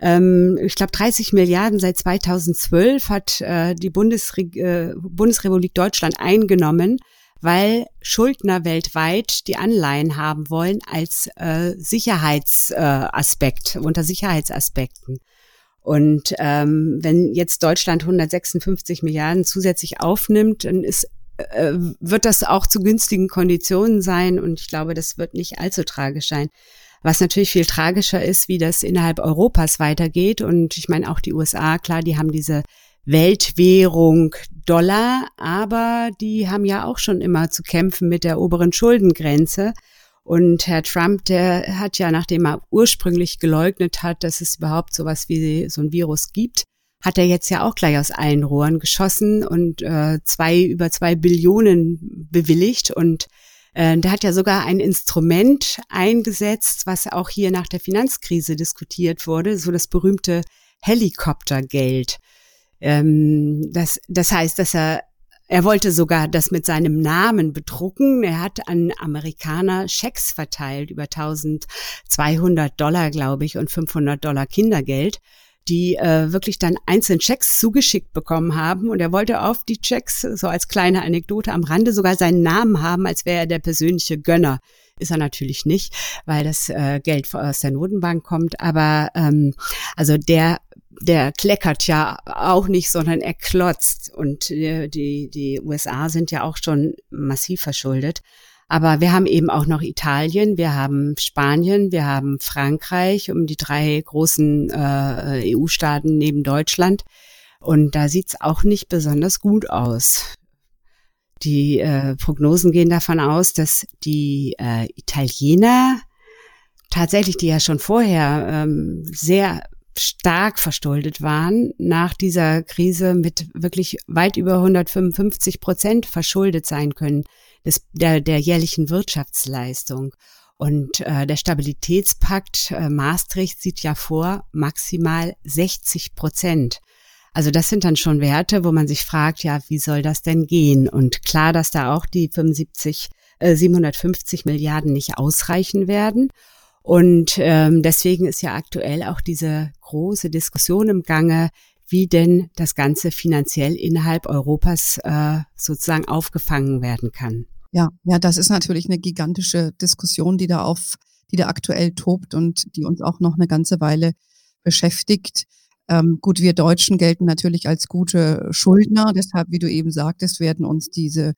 Ähm, 0.00 0.58
ich 0.62 0.74
glaube, 0.74 0.92
30 0.92 1.32
Milliarden 1.32 1.78
seit 1.78 1.96
2012 1.96 3.08
hat 3.08 3.40
äh, 3.40 3.74
die 3.74 3.90
Bundesre 3.90 4.42
äh, 4.42 4.94
Bundesrepublik 4.96 5.74
Deutschland 5.74 6.18
eingenommen, 6.18 6.98
weil 7.40 7.86
Schuldner 8.02 8.64
weltweit 8.64 9.46
die 9.46 9.56
Anleihen 9.56 10.16
haben 10.16 10.50
wollen 10.50 10.78
als 10.90 11.28
äh, 11.36 11.74
Sicherheitsaspekt, 11.78 13.76
äh, 13.76 13.78
unter 13.78 14.04
Sicherheitsaspekten. 14.04 15.18
Und 15.80 16.34
ähm, 16.38 16.98
wenn 17.02 17.34
jetzt 17.34 17.62
Deutschland 17.62 18.02
156 18.02 19.02
Milliarden 19.02 19.44
zusätzlich 19.44 20.00
aufnimmt, 20.00 20.64
dann 20.64 20.82
ist 20.82 21.08
äh, 21.38 21.72
wird 22.00 22.24
das 22.24 22.42
auch 22.42 22.66
zu 22.66 22.80
günstigen 22.80 23.28
Konditionen 23.28 24.02
sein 24.02 24.38
und 24.38 24.60
ich 24.60 24.68
glaube, 24.68 24.94
das 24.94 25.18
wird 25.18 25.34
nicht 25.34 25.58
allzu 25.58 25.84
tragisch 25.84 26.28
sein. 26.28 26.48
Was 27.02 27.20
natürlich 27.20 27.52
viel 27.52 27.66
tragischer 27.66 28.24
ist, 28.24 28.48
wie 28.48 28.58
das 28.58 28.82
innerhalb 28.82 29.18
Europas 29.18 29.78
weitergeht. 29.78 30.40
Und 30.40 30.78
ich 30.78 30.88
meine, 30.88 31.10
auch 31.10 31.20
die 31.20 31.34
USA, 31.34 31.76
klar, 31.76 32.00
die 32.00 32.16
haben 32.16 32.32
diese 32.32 32.62
Weltwährung 33.04 34.34
Dollar, 34.64 35.28
aber 35.36 36.08
die 36.20 36.48
haben 36.48 36.64
ja 36.64 36.86
auch 36.86 36.98
schon 36.98 37.20
immer 37.20 37.50
zu 37.50 37.62
kämpfen 37.62 38.08
mit 38.08 38.24
der 38.24 38.40
oberen 38.40 38.72
Schuldengrenze. 38.72 39.74
Und 40.22 40.66
Herr 40.66 40.82
Trump, 40.82 41.26
der 41.26 41.78
hat 41.78 41.98
ja, 41.98 42.10
nachdem 42.10 42.46
er 42.46 42.62
ursprünglich 42.70 43.38
geleugnet 43.38 44.02
hat, 44.02 44.24
dass 44.24 44.40
es 44.40 44.56
überhaupt 44.56 44.94
sowas 44.94 45.28
wie 45.28 45.68
so 45.68 45.82
ein 45.82 45.92
Virus 45.92 46.32
gibt, 46.32 46.64
hat 47.04 47.18
er 47.18 47.26
jetzt 47.26 47.50
ja 47.50 47.62
auch 47.62 47.74
gleich 47.74 47.98
aus 47.98 48.10
allen 48.10 48.44
Rohren 48.44 48.78
geschossen 48.78 49.46
und 49.46 49.82
äh, 49.82 50.20
zwei 50.24 50.62
über 50.62 50.90
zwei 50.90 51.14
Billionen 51.14 51.98
bewilligt 52.30 52.90
und 52.90 53.26
äh, 53.74 53.98
der 53.98 54.10
hat 54.10 54.24
ja 54.24 54.32
sogar 54.32 54.64
ein 54.64 54.80
Instrument 54.80 55.80
eingesetzt, 55.90 56.86
was 56.86 57.06
auch 57.06 57.28
hier 57.28 57.50
nach 57.50 57.66
der 57.66 57.80
Finanzkrise 57.80 58.56
diskutiert 58.56 59.26
wurde, 59.26 59.58
so 59.58 59.70
das 59.70 59.86
berühmte 59.86 60.40
Helikoptergeld. 60.80 62.16
Ähm, 62.80 63.70
das, 63.70 64.00
das 64.08 64.32
heißt, 64.32 64.58
dass 64.58 64.74
er 64.74 65.02
er 65.46 65.62
wollte 65.62 65.92
sogar 65.92 66.26
das 66.26 66.50
mit 66.50 66.64
seinem 66.64 67.02
Namen 67.02 67.52
bedrucken. 67.52 68.24
Er 68.24 68.40
hat 68.40 68.66
an 68.66 68.92
Amerikaner 68.98 69.88
Schecks 69.88 70.32
verteilt 70.32 70.90
über 70.90 71.02
1200 71.02 72.80
Dollar, 72.80 73.10
glaube 73.10 73.44
ich, 73.44 73.58
und 73.58 73.70
500 73.70 74.24
Dollar 74.24 74.46
Kindergeld 74.46 75.20
die 75.68 75.96
äh, 75.96 76.32
wirklich 76.32 76.58
dann 76.58 76.76
einzelne 76.86 77.18
Checks 77.18 77.58
zugeschickt 77.58 78.12
bekommen 78.12 78.56
haben. 78.56 78.90
Und 78.90 79.00
er 79.00 79.12
wollte 79.12 79.42
auf 79.42 79.64
die 79.64 79.78
Checks, 79.78 80.22
so 80.22 80.48
als 80.48 80.68
kleine 80.68 81.02
Anekdote 81.02 81.52
am 81.52 81.64
Rande, 81.64 81.92
sogar 81.92 82.16
seinen 82.16 82.42
Namen 82.42 82.82
haben, 82.82 83.06
als 83.06 83.24
wäre 83.24 83.40
er 83.40 83.46
der 83.46 83.58
persönliche 83.58 84.18
Gönner. 84.18 84.60
Ist 84.98 85.10
er 85.10 85.16
natürlich 85.16 85.66
nicht, 85.66 85.92
weil 86.24 86.44
das 86.44 86.68
äh, 86.68 87.00
Geld 87.02 87.34
aus 87.34 87.60
der 87.60 87.72
Notenbank 87.72 88.22
kommt. 88.22 88.60
Aber 88.60 89.08
ähm, 89.14 89.54
also 89.96 90.16
der 90.16 90.58
der 91.00 91.32
kleckert 91.32 91.86
ja 91.86 92.18
auch 92.24 92.68
nicht, 92.68 92.90
sondern 92.90 93.20
er 93.20 93.34
klotzt. 93.34 94.12
Und 94.14 94.48
die, 94.48 94.88
die, 94.88 95.28
die 95.28 95.60
USA 95.60 96.08
sind 96.08 96.30
ja 96.30 96.42
auch 96.44 96.56
schon 96.62 96.94
massiv 97.10 97.62
verschuldet. 97.62 98.22
Aber 98.68 99.00
wir 99.00 99.12
haben 99.12 99.26
eben 99.26 99.50
auch 99.50 99.66
noch 99.66 99.82
Italien, 99.82 100.56
wir 100.56 100.74
haben 100.74 101.14
Spanien, 101.18 101.92
wir 101.92 102.06
haben 102.06 102.38
Frankreich, 102.40 103.30
um 103.30 103.46
die 103.46 103.56
drei 103.56 104.02
großen 104.04 104.70
äh, 104.70 105.54
EU-Staaten 105.54 106.16
neben 106.16 106.42
Deutschland. 106.42 107.02
Und 107.60 107.94
da 107.94 108.08
sieht's 108.08 108.40
auch 108.40 108.62
nicht 108.62 108.88
besonders 108.88 109.40
gut 109.40 109.70
aus. 109.70 110.34
Die 111.42 111.78
äh, 111.78 112.16
Prognosen 112.16 112.72
gehen 112.72 112.88
davon 112.88 113.20
aus, 113.20 113.52
dass 113.52 113.86
die 114.04 114.54
äh, 114.58 114.86
Italiener 114.96 116.00
tatsächlich, 116.90 117.36
die 117.36 117.48
ja 117.48 117.60
schon 117.60 117.78
vorher 117.78 118.46
ähm, 118.48 119.02
sehr 119.04 119.62
stark 119.96 120.58
verschuldet 120.58 121.22
waren, 121.22 121.72
nach 121.78 122.14
dieser 122.14 122.62
Krise 122.62 123.14
mit 123.14 123.46
wirklich 123.54 123.98
weit 124.06 124.36
über 124.36 124.54
155 124.54 125.60
Prozent 125.60 126.06
verschuldet 126.06 126.66
sein 126.66 126.94
können 126.94 127.24
des, 127.64 127.82
der, 127.92 128.20
der 128.20 128.38
jährlichen 128.38 128.90
Wirtschaftsleistung. 128.90 130.14
Und 130.56 131.00
äh, 131.00 131.26
der 131.26 131.36
Stabilitätspakt 131.36 132.70
äh, 132.70 132.88
Maastricht 132.88 133.60
sieht 133.60 133.82
ja 133.82 133.94
vor 133.94 134.46
maximal 134.52 135.34
60 135.44 136.14
Prozent. 136.14 136.80
Also 137.32 137.50
das 137.50 137.68
sind 137.68 137.82
dann 137.82 137.96
schon 137.96 138.20
Werte, 138.20 138.64
wo 138.64 138.70
man 138.70 138.86
sich 138.86 139.04
fragt, 139.04 139.42
ja, 139.42 139.58
wie 139.68 139.78
soll 139.78 140.02
das 140.02 140.22
denn 140.22 140.46
gehen? 140.46 140.88
Und 140.88 141.24
klar, 141.24 141.52
dass 141.52 141.72
da 141.72 141.92
auch 141.94 142.06
die 142.06 142.28
75, 142.28 143.08
äh, 143.40 143.56
750 143.56 144.44
Milliarden 144.44 144.92
nicht 144.92 145.18
ausreichen 145.18 145.88
werden. 145.88 146.30
Und 146.82 147.38
ähm, 147.38 147.82
deswegen 147.82 148.26
ist 148.26 148.42
ja 148.42 148.54
aktuell 148.54 149.02
auch 149.02 149.20
diese 149.20 149.72
große 149.80 150.30
Diskussion 150.30 150.88
im 150.88 151.02
Gange, 151.02 151.50
wie 151.88 152.06
denn 152.06 152.50
das 152.54 152.76
Ganze 152.76 153.10
finanziell 153.10 153.74
innerhalb 153.74 154.26
Europas 154.26 154.98
äh, 155.02 155.38
sozusagen 155.56 156.06
aufgefangen 156.06 156.82
werden 156.82 157.10
kann. 157.10 157.46
Ja, 157.76 157.88
ja, 158.04 158.20
das 158.20 158.36
ist 158.36 158.50
natürlich 158.50 158.86
eine 158.86 158.98
gigantische 158.98 159.72
Diskussion, 159.82 160.38
die 160.38 160.46
da 160.46 160.62
auf, 160.62 160.94
die 161.32 161.36
da 161.36 161.48
aktuell 161.48 161.90
tobt 161.90 162.32
und 162.32 162.76
die 162.76 162.84
uns 162.84 163.00
auch 163.02 163.18
noch 163.18 163.34
eine 163.34 163.48
ganze 163.48 163.80
Weile 163.80 164.12
beschäftigt. 164.62 165.46
Ähm, 165.88 166.18
gut, 166.20 166.38
wir 166.38 166.52
Deutschen 166.52 166.98
gelten 166.98 167.24
natürlich 167.24 167.66
als 167.66 167.88
gute 167.88 168.46
Schuldner, 168.52 169.12
deshalb, 169.12 169.48
wie 169.50 169.58
du 169.58 169.68
eben 169.68 169.90
sagtest, 169.90 170.38
werden 170.38 170.64
uns 170.64 170.88
diese 170.88 171.32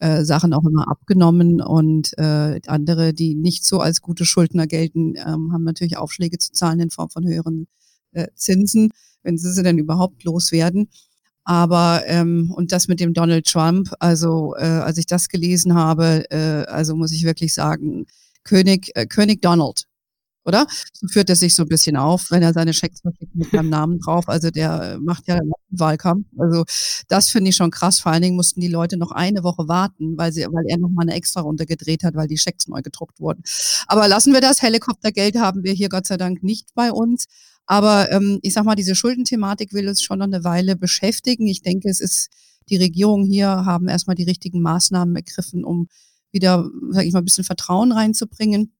äh, 0.00 0.24
Sachen 0.24 0.52
auch 0.54 0.64
immer 0.64 0.88
abgenommen 0.88 1.60
und 1.62 2.18
äh, 2.18 2.58
andere, 2.66 3.14
die 3.14 3.36
nicht 3.36 3.64
so 3.64 3.78
als 3.78 4.00
gute 4.02 4.24
Schuldner 4.26 4.66
gelten, 4.66 5.14
ähm, 5.14 5.52
haben 5.52 5.62
natürlich 5.62 5.96
Aufschläge 5.98 6.38
zu 6.38 6.50
zahlen 6.50 6.80
in 6.80 6.90
Form 6.90 7.10
von 7.10 7.24
höheren 7.24 7.68
äh, 8.10 8.26
Zinsen, 8.34 8.90
wenn 9.22 9.38
sie 9.38 9.52
sie 9.52 9.62
denn 9.62 9.78
überhaupt 9.78 10.24
loswerden. 10.24 10.88
Aber 11.48 12.02
ähm, 12.06 12.52
und 12.54 12.72
das 12.72 12.88
mit 12.88 12.98
dem 12.98 13.14
Donald 13.14 13.46
Trump, 13.46 13.94
also 14.00 14.56
äh, 14.58 14.64
als 14.64 14.98
ich 14.98 15.06
das 15.06 15.28
gelesen 15.28 15.74
habe, 15.76 16.24
äh, 16.30 16.66
also 16.66 16.96
muss 16.96 17.12
ich 17.12 17.22
wirklich 17.22 17.54
sagen, 17.54 18.06
König 18.42 18.90
äh, 18.96 19.06
König 19.06 19.42
Donald, 19.42 19.84
oder? 20.46 20.66
So 20.92 21.06
führt 21.08 21.28
er 21.28 21.36
sich 21.36 21.54
so 21.54 21.62
ein 21.62 21.68
bisschen 21.68 21.96
auf, 21.96 22.30
wenn 22.30 22.42
er 22.42 22.52
seine 22.52 22.72
Schecks 22.72 23.00
verschickt 23.00 23.34
mit 23.34 23.50
seinem 23.50 23.70
Namen 23.70 23.98
drauf. 24.00 24.28
Also 24.28 24.50
der 24.50 24.98
macht 25.00 25.26
ja 25.26 25.36
einen 25.36 25.52
Wahlkampf. 25.70 26.26
Also 26.38 26.64
das 27.08 27.30
finde 27.30 27.50
ich 27.50 27.56
schon 27.56 27.70
krass. 27.70 28.00
Vor 28.00 28.12
allen 28.12 28.22
Dingen 28.22 28.36
mussten 28.36 28.60
die 28.60 28.68
Leute 28.68 28.96
noch 28.96 29.10
eine 29.10 29.42
Woche 29.42 29.68
warten, 29.68 30.16
weil 30.16 30.32
sie, 30.32 30.42
weil 30.42 30.64
er 30.68 30.78
noch 30.78 30.90
mal 30.90 31.02
eine 31.02 31.14
extra 31.14 31.40
Runde 31.40 31.66
gedreht 31.66 32.04
hat, 32.04 32.14
weil 32.14 32.28
die 32.28 32.38
Schecks 32.38 32.68
neu 32.68 32.82
gedruckt 32.82 33.20
wurden. 33.20 33.42
Aber 33.86 34.08
lassen 34.08 34.32
wir 34.32 34.40
das. 34.40 34.62
Helikoptergeld 34.62 35.36
haben 35.36 35.64
wir 35.64 35.72
hier 35.72 35.88
Gott 35.88 36.06
sei 36.06 36.16
Dank 36.16 36.42
nicht 36.42 36.74
bei 36.74 36.92
uns. 36.92 37.26
Aber 37.66 38.10
ähm, 38.12 38.38
ich 38.42 38.54
sag 38.54 38.64
mal, 38.64 38.76
diese 38.76 38.94
Schuldenthematik 38.94 39.72
will 39.72 39.88
uns 39.88 40.02
schon 40.02 40.20
noch 40.20 40.26
eine 40.26 40.44
Weile 40.44 40.76
beschäftigen. 40.76 41.46
Ich 41.48 41.62
denke, 41.62 41.88
es 41.88 42.00
ist, 42.00 42.28
die 42.68 42.76
Regierung 42.76 43.24
hier 43.24 43.48
haben 43.48 43.88
erstmal 43.88 44.16
die 44.16 44.24
richtigen 44.24 44.62
Maßnahmen 44.62 45.16
ergriffen, 45.16 45.64
um 45.64 45.88
wieder, 46.32 46.68
sag 46.90 47.04
ich 47.04 47.12
mal, 47.12 47.20
ein 47.20 47.24
bisschen 47.24 47.44
Vertrauen 47.44 47.92
reinzubringen. 47.92 48.72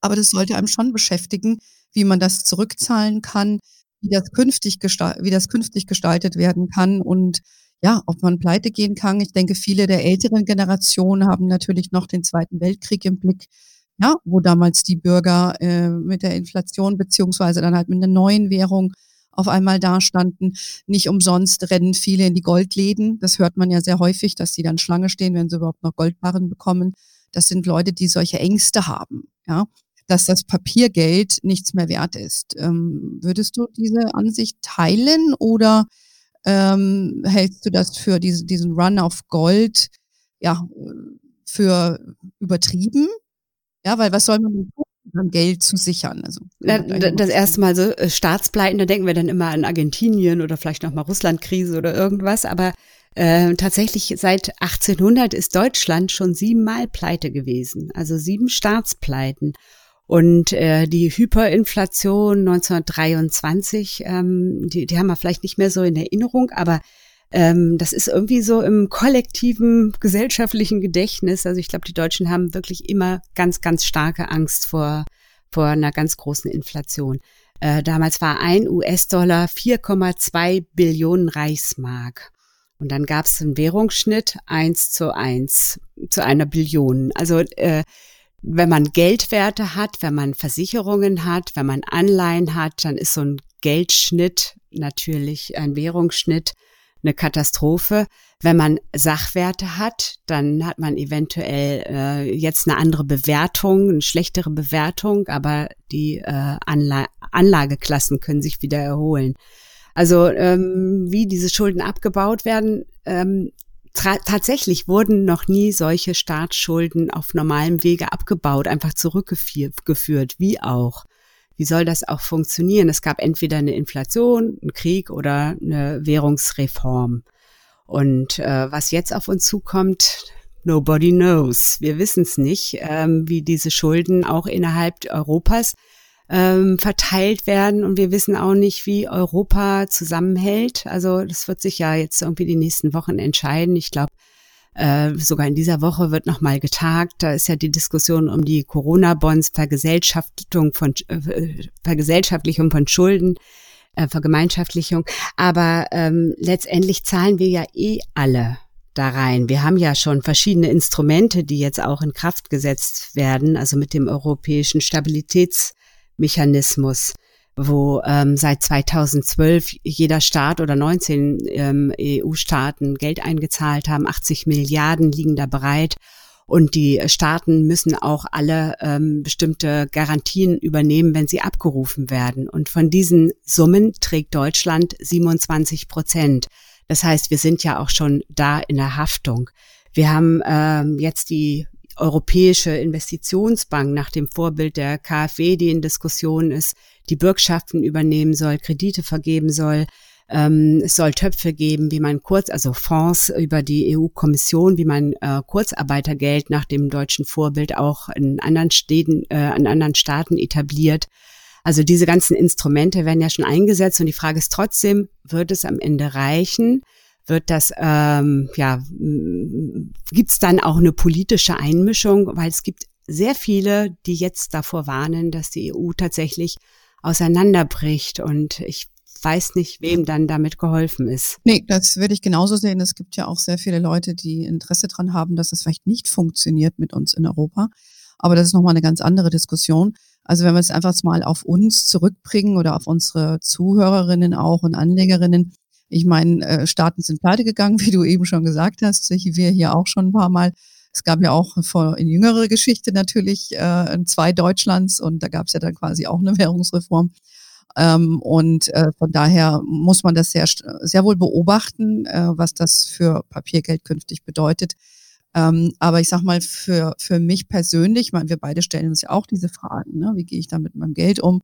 Aber 0.00 0.16
das 0.16 0.30
sollte 0.30 0.56
einem 0.56 0.66
schon 0.66 0.92
beschäftigen, 0.92 1.58
wie 1.92 2.04
man 2.04 2.20
das 2.20 2.44
zurückzahlen 2.44 3.22
kann, 3.22 3.60
wie 4.00 4.10
das 4.10 4.30
künftig, 4.32 4.78
wie 4.80 5.30
das 5.30 5.48
künftig 5.48 5.86
gestaltet 5.86 6.36
werden 6.36 6.68
kann 6.68 7.00
und 7.00 7.40
ja, 7.82 8.02
ob 8.06 8.22
man 8.22 8.38
pleite 8.38 8.70
gehen 8.70 8.94
kann. 8.94 9.20
Ich 9.20 9.32
denke, 9.32 9.54
viele 9.54 9.86
der 9.86 10.04
älteren 10.04 10.44
Generationen 10.44 11.26
haben 11.26 11.46
natürlich 11.46 11.92
noch 11.92 12.06
den 12.06 12.22
Zweiten 12.22 12.60
Weltkrieg 12.60 13.04
im 13.06 13.18
Blick 13.18 13.46
ja, 14.00 14.16
wo 14.24 14.40
damals 14.40 14.82
die 14.82 14.96
Bürger 14.96 15.54
äh, 15.60 15.90
mit 15.90 16.22
der 16.22 16.34
Inflation 16.34 16.96
beziehungsweise 16.96 17.60
dann 17.60 17.74
halt 17.76 17.88
mit 17.88 18.02
einer 18.02 18.12
neuen 18.12 18.50
Währung 18.50 18.92
auf 19.30 19.46
einmal 19.46 19.78
dastanden. 19.78 20.56
Nicht 20.86 21.08
umsonst 21.08 21.70
rennen 21.70 21.94
viele 21.94 22.26
in 22.26 22.34
die 22.34 22.40
Goldläden. 22.40 23.18
Das 23.20 23.38
hört 23.38 23.56
man 23.56 23.70
ja 23.70 23.80
sehr 23.80 23.98
häufig, 23.98 24.34
dass 24.34 24.54
sie 24.54 24.62
dann 24.62 24.78
Schlange 24.78 25.08
stehen, 25.08 25.34
wenn 25.34 25.48
sie 25.50 25.56
überhaupt 25.56 25.82
noch 25.82 25.94
Goldbarren 25.96 26.48
bekommen. 26.48 26.94
Das 27.32 27.46
sind 27.48 27.66
Leute, 27.66 27.92
die 27.92 28.08
solche 28.08 28.40
Ängste 28.40 28.86
haben, 28.86 29.28
ja, 29.46 29.66
dass 30.10 30.26
das 30.26 30.44
Papiergeld 30.44 31.38
nichts 31.42 31.74
mehr 31.74 31.88
wert 31.88 32.16
ist. 32.16 32.54
Ähm, 32.58 33.18
würdest 33.22 33.56
du 33.56 33.66
diese 33.76 34.14
Ansicht 34.14 34.56
teilen 34.62 35.34
oder 35.38 35.86
ähm, 36.44 37.22
hältst 37.24 37.64
du 37.66 37.70
das 37.70 37.96
für 37.96 38.18
diese, 38.18 38.44
diesen 38.44 38.72
Run 38.72 38.98
auf 38.98 39.20
Gold 39.28 39.88
ja, 40.40 40.66
für 41.46 41.98
übertrieben? 42.40 43.08
Ja, 43.84 43.98
weil 43.98 44.12
was 44.12 44.26
soll 44.26 44.40
man 44.40 44.52
tun? 44.52 44.84
um 45.18 45.30
Geld 45.30 45.62
zu 45.62 45.76
sichern. 45.76 46.22
Also, 46.24 46.40
das 46.60 47.28
erste 47.30 47.60
Mal 47.60 47.74
so 47.74 47.82
äh, 47.82 48.08
Staatspleiten, 48.08 48.78
da 48.78 48.84
denken 48.84 49.06
wir 49.06 49.14
dann 49.14 49.28
immer 49.28 49.48
an 49.48 49.64
Argentinien 49.64 50.40
oder 50.40 50.56
vielleicht 50.56 50.82
nochmal 50.82 51.04
Russlandkrise 51.04 51.76
oder 51.76 51.94
irgendwas, 51.94 52.44
aber 52.44 52.72
äh, 53.16 53.54
tatsächlich 53.54 54.14
seit 54.18 54.52
1800 54.60 55.34
ist 55.34 55.54
Deutschland 55.56 56.12
schon 56.12 56.34
siebenmal 56.34 56.86
pleite 56.86 57.32
gewesen, 57.32 57.90
also 57.94 58.16
sieben 58.18 58.48
Staatspleiten. 58.48 59.54
Und 60.10 60.52
äh, 60.52 60.88
die 60.88 61.08
Hyperinflation 61.08 62.40
1923, 62.40 64.02
ähm, 64.06 64.68
die, 64.68 64.84
die 64.84 64.98
haben 64.98 65.06
wir 65.06 65.14
vielleicht 65.14 65.44
nicht 65.44 65.56
mehr 65.56 65.70
so 65.70 65.84
in 65.84 65.94
Erinnerung, 65.94 66.50
aber 66.50 66.80
ähm, 67.30 67.78
das 67.78 67.92
ist 67.92 68.08
irgendwie 68.08 68.42
so 68.42 68.60
im 68.60 68.88
kollektiven 68.88 69.94
gesellschaftlichen 70.00 70.80
Gedächtnis. 70.80 71.46
Also 71.46 71.60
ich 71.60 71.68
glaube, 71.68 71.84
die 71.86 71.94
Deutschen 71.94 72.28
haben 72.28 72.54
wirklich 72.54 72.88
immer 72.88 73.22
ganz, 73.36 73.60
ganz 73.60 73.84
starke 73.84 74.32
Angst 74.32 74.66
vor, 74.66 75.04
vor 75.52 75.66
einer 75.66 75.92
ganz 75.92 76.16
großen 76.16 76.50
Inflation. 76.50 77.20
Äh, 77.60 77.84
damals 77.84 78.20
war 78.20 78.40
ein 78.40 78.68
US-Dollar 78.68 79.46
4,2 79.46 80.66
Billionen 80.74 81.28
Reichsmark. 81.28 82.32
Und 82.80 82.90
dann 82.90 83.06
gab 83.06 83.26
es 83.26 83.40
einen 83.40 83.56
Währungsschnitt 83.56 84.38
eins 84.44 84.90
zu 84.90 85.14
eins 85.14 85.78
zu 86.10 86.24
einer 86.24 86.46
Billion. 86.46 87.12
Also 87.14 87.38
äh, 87.38 87.84
wenn 88.42 88.68
man 88.68 88.84
Geldwerte 88.92 89.74
hat, 89.74 89.96
wenn 90.00 90.14
man 90.14 90.34
Versicherungen 90.34 91.24
hat, 91.24 91.52
wenn 91.54 91.66
man 91.66 91.82
Anleihen 91.84 92.54
hat, 92.54 92.84
dann 92.84 92.96
ist 92.96 93.14
so 93.14 93.22
ein 93.22 93.40
Geldschnitt 93.60 94.56
natürlich 94.70 95.58
ein 95.58 95.76
Währungsschnitt 95.76 96.52
eine 97.02 97.14
Katastrophe. 97.14 98.06
Wenn 98.42 98.56
man 98.56 98.78
Sachwerte 98.94 99.78
hat, 99.78 100.16
dann 100.26 100.66
hat 100.66 100.78
man 100.78 100.96
eventuell 100.96 101.84
äh, 101.86 102.34
jetzt 102.34 102.68
eine 102.68 102.78
andere 102.78 103.04
Bewertung, 103.04 103.90
eine 103.90 104.02
schlechtere 104.02 104.50
Bewertung, 104.50 105.28
aber 105.28 105.68
die 105.92 106.18
äh, 106.18 106.56
Anla 106.64 107.06
Anlageklassen 107.32 108.18
können 108.18 108.42
sich 108.42 108.60
wieder 108.60 108.78
erholen. 108.78 109.34
Also 109.94 110.26
ähm, 110.28 111.06
wie 111.10 111.26
diese 111.26 111.48
Schulden 111.48 111.80
abgebaut 111.80 112.44
werden, 112.44 112.84
ähm, 113.04 113.52
tatsächlich 113.92 114.88
wurden 114.88 115.24
noch 115.24 115.48
nie 115.48 115.72
solche 115.72 116.14
Staatsschulden 116.14 117.10
auf 117.10 117.34
normalem 117.34 117.82
Wege 117.82 118.12
abgebaut, 118.12 118.68
einfach 118.68 118.94
zurückgeführt, 118.94 120.34
wie 120.38 120.60
auch. 120.60 121.04
Wie 121.56 121.64
soll 121.64 121.84
das 121.84 122.08
auch 122.08 122.20
funktionieren? 122.20 122.88
Es 122.88 123.02
gab 123.02 123.20
entweder 123.20 123.58
eine 123.58 123.74
Inflation, 123.74 124.58
einen 124.62 124.72
Krieg 124.72 125.10
oder 125.10 125.56
eine 125.60 126.00
Währungsreform. 126.02 127.22
Und 127.86 128.38
äh, 128.38 128.72
was 128.72 128.92
jetzt 128.92 129.14
auf 129.14 129.28
uns 129.28 129.44
zukommt, 129.44 130.24
nobody 130.64 131.10
knows. 131.10 131.76
Wir 131.80 131.98
wissen 131.98 132.22
es 132.22 132.38
nicht, 132.38 132.78
ähm, 132.80 133.28
wie 133.28 133.42
diese 133.42 133.70
Schulden 133.70 134.24
auch 134.24 134.46
innerhalb 134.46 134.94
Europas 135.10 135.74
ähm, 136.30 136.78
verteilt 136.78 137.46
werden. 137.46 137.84
Und 137.84 137.98
wir 137.98 138.12
wissen 138.12 138.36
auch 138.36 138.54
nicht, 138.54 138.86
wie 138.86 139.08
Europa 139.08 139.88
zusammenhält. 139.88 140.86
Also 140.86 141.24
das 141.24 141.48
wird 141.48 141.60
sich 141.60 141.78
ja 141.78 141.94
jetzt 141.94 142.22
irgendwie 142.22 142.46
die 142.46 142.56
nächsten 142.56 142.94
Wochen 142.94 143.18
entscheiden. 143.18 143.74
Ich 143.74 143.90
glaube, 143.90 144.12
äh, 144.74 145.14
sogar 145.16 145.48
in 145.48 145.56
dieser 145.56 145.80
Woche 145.80 146.12
wird 146.12 146.26
nochmal 146.26 146.60
getagt. 146.60 147.14
Da 147.18 147.32
ist 147.32 147.48
ja 147.48 147.56
die 147.56 147.72
Diskussion 147.72 148.28
um 148.28 148.44
die 148.44 148.62
Corona-Bonds, 148.62 149.50
Vergesellschaftung 149.52 150.72
von 150.72 150.94
äh, 151.08 151.64
Vergesellschaftlichung 151.82 152.70
von 152.70 152.86
Schulden, 152.86 153.34
äh, 153.96 154.06
Vergemeinschaftlichung. 154.06 155.04
Aber 155.36 155.86
ähm, 155.90 156.34
letztendlich 156.38 157.04
zahlen 157.04 157.40
wir 157.40 157.48
ja 157.48 157.64
eh 157.74 157.98
alle 158.14 158.58
da 158.94 159.08
rein. 159.08 159.48
Wir 159.48 159.64
haben 159.64 159.76
ja 159.76 159.96
schon 159.96 160.22
verschiedene 160.22 160.70
Instrumente, 160.70 161.42
die 161.42 161.58
jetzt 161.58 161.82
auch 161.82 162.02
in 162.02 162.12
Kraft 162.12 162.50
gesetzt 162.50 163.16
werden, 163.16 163.56
also 163.56 163.76
mit 163.76 163.94
dem 163.94 164.06
europäischen 164.06 164.80
Stabilitäts 164.80 165.74
Mechanismus, 166.20 167.14
wo 167.56 168.00
ähm, 168.04 168.36
seit 168.36 168.62
2012 168.62 169.76
jeder 169.82 170.20
Staat 170.20 170.60
oder 170.60 170.76
19 170.76 171.38
ähm, 171.48 171.92
EU-Staaten 172.00 172.94
Geld 172.94 173.24
eingezahlt 173.24 173.88
haben. 173.88 174.06
80 174.06 174.46
Milliarden 174.46 175.10
liegen 175.10 175.36
da 175.36 175.46
bereit. 175.46 175.96
Und 176.46 176.74
die 176.74 177.00
Staaten 177.06 177.62
müssen 177.62 177.94
auch 177.94 178.24
alle 178.32 178.74
ähm, 178.80 179.22
bestimmte 179.22 179.86
Garantien 179.92 180.58
übernehmen, 180.58 181.14
wenn 181.14 181.28
sie 181.28 181.40
abgerufen 181.40 182.10
werden. 182.10 182.48
Und 182.48 182.68
von 182.68 182.90
diesen 182.90 183.30
Summen 183.44 183.92
trägt 184.00 184.34
Deutschland 184.34 184.96
27 184.98 185.86
Prozent. 185.86 186.48
Das 186.88 187.04
heißt, 187.04 187.30
wir 187.30 187.38
sind 187.38 187.62
ja 187.62 187.78
auch 187.78 187.88
schon 187.88 188.24
da 188.28 188.58
in 188.58 188.76
der 188.76 188.96
Haftung. 188.96 189.48
Wir 189.92 190.12
haben 190.12 190.42
ähm, 190.44 190.98
jetzt 190.98 191.30
die 191.30 191.68
Europäische 192.00 192.70
Investitionsbank 192.70 193.92
nach 193.92 194.10
dem 194.10 194.28
Vorbild 194.28 194.76
der 194.76 194.98
KfW, 194.98 195.56
die 195.56 195.70
in 195.70 195.82
Diskussion 195.82 196.50
ist, 196.50 196.74
die 197.08 197.16
Bürgschaften 197.16 197.82
übernehmen 197.82 198.34
soll, 198.34 198.58
Kredite 198.58 199.02
vergeben 199.02 199.50
soll. 199.50 199.86
Ähm, 200.28 200.80
es 200.84 200.94
soll 200.94 201.12
Töpfe 201.12 201.52
geben, 201.52 201.90
wie 201.90 202.00
man 202.00 202.22
kurz, 202.22 202.50
also 202.50 202.72
Fonds 202.72 203.32
über 203.36 203.62
die 203.62 203.96
EU-Kommission, 203.96 204.78
wie 204.78 204.84
man 204.84 205.12
äh, 205.20 205.40
Kurzarbeitergeld 205.44 206.50
nach 206.50 206.64
dem 206.64 206.88
deutschen 206.88 207.24
Vorbild 207.24 207.76
auch 207.76 208.08
in 208.10 208.38
anderen 208.40 208.70
Städten, 208.70 209.24
äh, 209.28 209.56
in 209.56 209.66
anderen 209.66 209.96
Staaten 209.96 210.38
etabliert. 210.38 211.06
Also 211.64 211.82
diese 211.82 212.06
ganzen 212.06 212.36
Instrumente 212.36 213.04
werden 213.04 213.20
ja 213.20 213.28
schon 213.28 213.44
eingesetzt 213.44 214.00
und 214.00 214.06
die 214.06 214.12
Frage 214.12 214.38
ist 214.38 214.52
trotzdem, 214.52 215.08
wird 215.24 215.50
es 215.50 215.64
am 215.64 215.78
Ende 215.78 216.14
reichen? 216.14 216.82
Wird 217.26 217.50
das, 217.50 217.72
ähm, 217.76 218.48
ja, 218.56 218.82
gibt 220.10 220.30
es 220.30 220.38
dann 220.38 220.60
auch 220.60 220.78
eine 220.78 220.92
politische 220.92 221.56
Einmischung, 221.56 222.30
weil 222.34 222.48
es 222.48 222.62
gibt 222.62 222.84
sehr 223.06 223.34
viele, 223.34 223.96
die 224.06 224.14
jetzt 224.14 224.54
davor 224.54 224.86
warnen, 224.86 225.30
dass 225.30 225.50
die 225.50 225.72
EU 225.74 225.92
tatsächlich 225.96 226.56
auseinanderbricht. 227.02 228.20
Und 228.20 228.60
ich 228.60 228.88
weiß 229.22 229.54
nicht, 229.54 229.80
wem 229.80 230.04
dann 230.04 230.26
damit 230.26 230.58
geholfen 230.58 231.08
ist. 231.08 231.38
Nee, 231.44 231.64
das 231.66 231.96
würde 231.96 232.14
ich 232.14 232.22
genauso 232.22 232.56
sehen. 232.56 232.80
Es 232.80 232.94
gibt 232.94 233.16
ja 233.16 233.26
auch 233.26 233.38
sehr 233.38 233.58
viele 233.58 233.78
Leute, 233.78 234.14
die 234.14 234.44
Interesse 234.44 234.88
dran 234.88 235.12
haben, 235.12 235.36
dass 235.36 235.52
es 235.52 235.62
vielleicht 235.62 235.86
nicht 235.86 236.08
funktioniert 236.08 236.78
mit 236.78 236.92
uns 236.92 237.14
in 237.14 237.26
Europa. 237.26 237.68
Aber 238.18 238.34
das 238.34 238.48
ist 238.48 238.54
nochmal 238.54 238.72
eine 238.72 238.82
ganz 238.82 239.00
andere 239.00 239.30
Diskussion. 239.30 239.94
Also 240.24 240.44
wenn 240.44 240.54
wir 240.54 240.60
es 240.60 240.70
einfach 240.70 240.94
mal 241.02 241.22
auf 241.22 241.42
uns 241.42 241.86
zurückbringen 241.86 242.56
oder 242.56 242.76
auf 242.76 242.86
unsere 242.86 243.40
Zuhörerinnen 243.40 244.34
auch 244.34 244.62
und 244.62 244.74
Anlegerinnen, 244.74 245.52
ich 245.90 246.06
meine, 246.06 246.46
äh, 246.46 246.66
Staaten 246.66 247.02
sind 247.02 247.20
pleite 247.20 247.44
gegangen, 247.44 247.80
wie 247.80 247.90
du 247.90 248.04
eben 248.04 248.24
schon 248.24 248.44
gesagt 248.44 248.80
hast. 248.82 249.10
Wir 249.10 249.50
hier 249.50 249.74
auch 249.76 249.86
schon 249.86 250.06
ein 250.06 250.12
paar 250.12 250.30
Mal. 250.30 250.52
Es 250.92 251.04
gab 251.04 251.22
ja 251.22 251.30
auch 251.30 251.62
vor, 251.62 251.98
in 251.98 252.08
jüngerer 252.08 252.48
Geschichte 252.48 252.92
natürlich 252.92 253.50
äh, 253.52 253.98
zwei 254.06 254.32
Deutschlands 254.32 254.98
und 254.98 255.22
da 255.22 255.28
gab 255.28 255.46
es 255.46 255.52
ja 255.52 255.60
dann 255.60 255.74
quasi 255.74 256.06
auch 256.06 256.18
eine 256.18 256.36
Währungsreform. 256.38 257.12
Ähm, 257.76 258.20
und 258.20 258.68
äh, 258.74 258.90
von 258.98 259.12
daher 259.12 259.60
muss 259.64 260.02
man 260.02 260.14
das 260.14 260.32
sehr, 260.32 260.46
sehr 260.80 261.04
wohl 261.04 261.16
beobachten, 261.16 262.06
äh, 262.06 262.30
was 262.36 262.54
das 262.54 262.86
für 262.86 263.22
Papiergeld 263.30 263.84
künftig 263.84 264.24
bedeutet. 264.24 264.72
Ähm, 265.34 265.72
aber 265.78 266.00
ich 266.00 266.08
sag 266.08 266.22
mal, 266.22 266.40
für, 266.40 266.94
für 266.98 267.20
mich 267.20 267.48
persönlich, 267.48 268.08
ich 268.08 268.12
meine, 268.12 268.28
wir 268.28 268.36
beide 268.36 268.62
stellen 268.62 268.88
uns 268.88 269.02
ja 269.02 269.10
auch 269.10 269.26
diese 269.26 269.48
Fragen, 269.48 269.98
ne? 269.98 270.12
wie 270.16 270.24
gehe 270.24 270.40
ich 270.40 270.48
da 270.48 270.58
mit 270.58 270.74
meinem 270.74 270.94
Geld 270.94 271.20
um? 271.20 271.42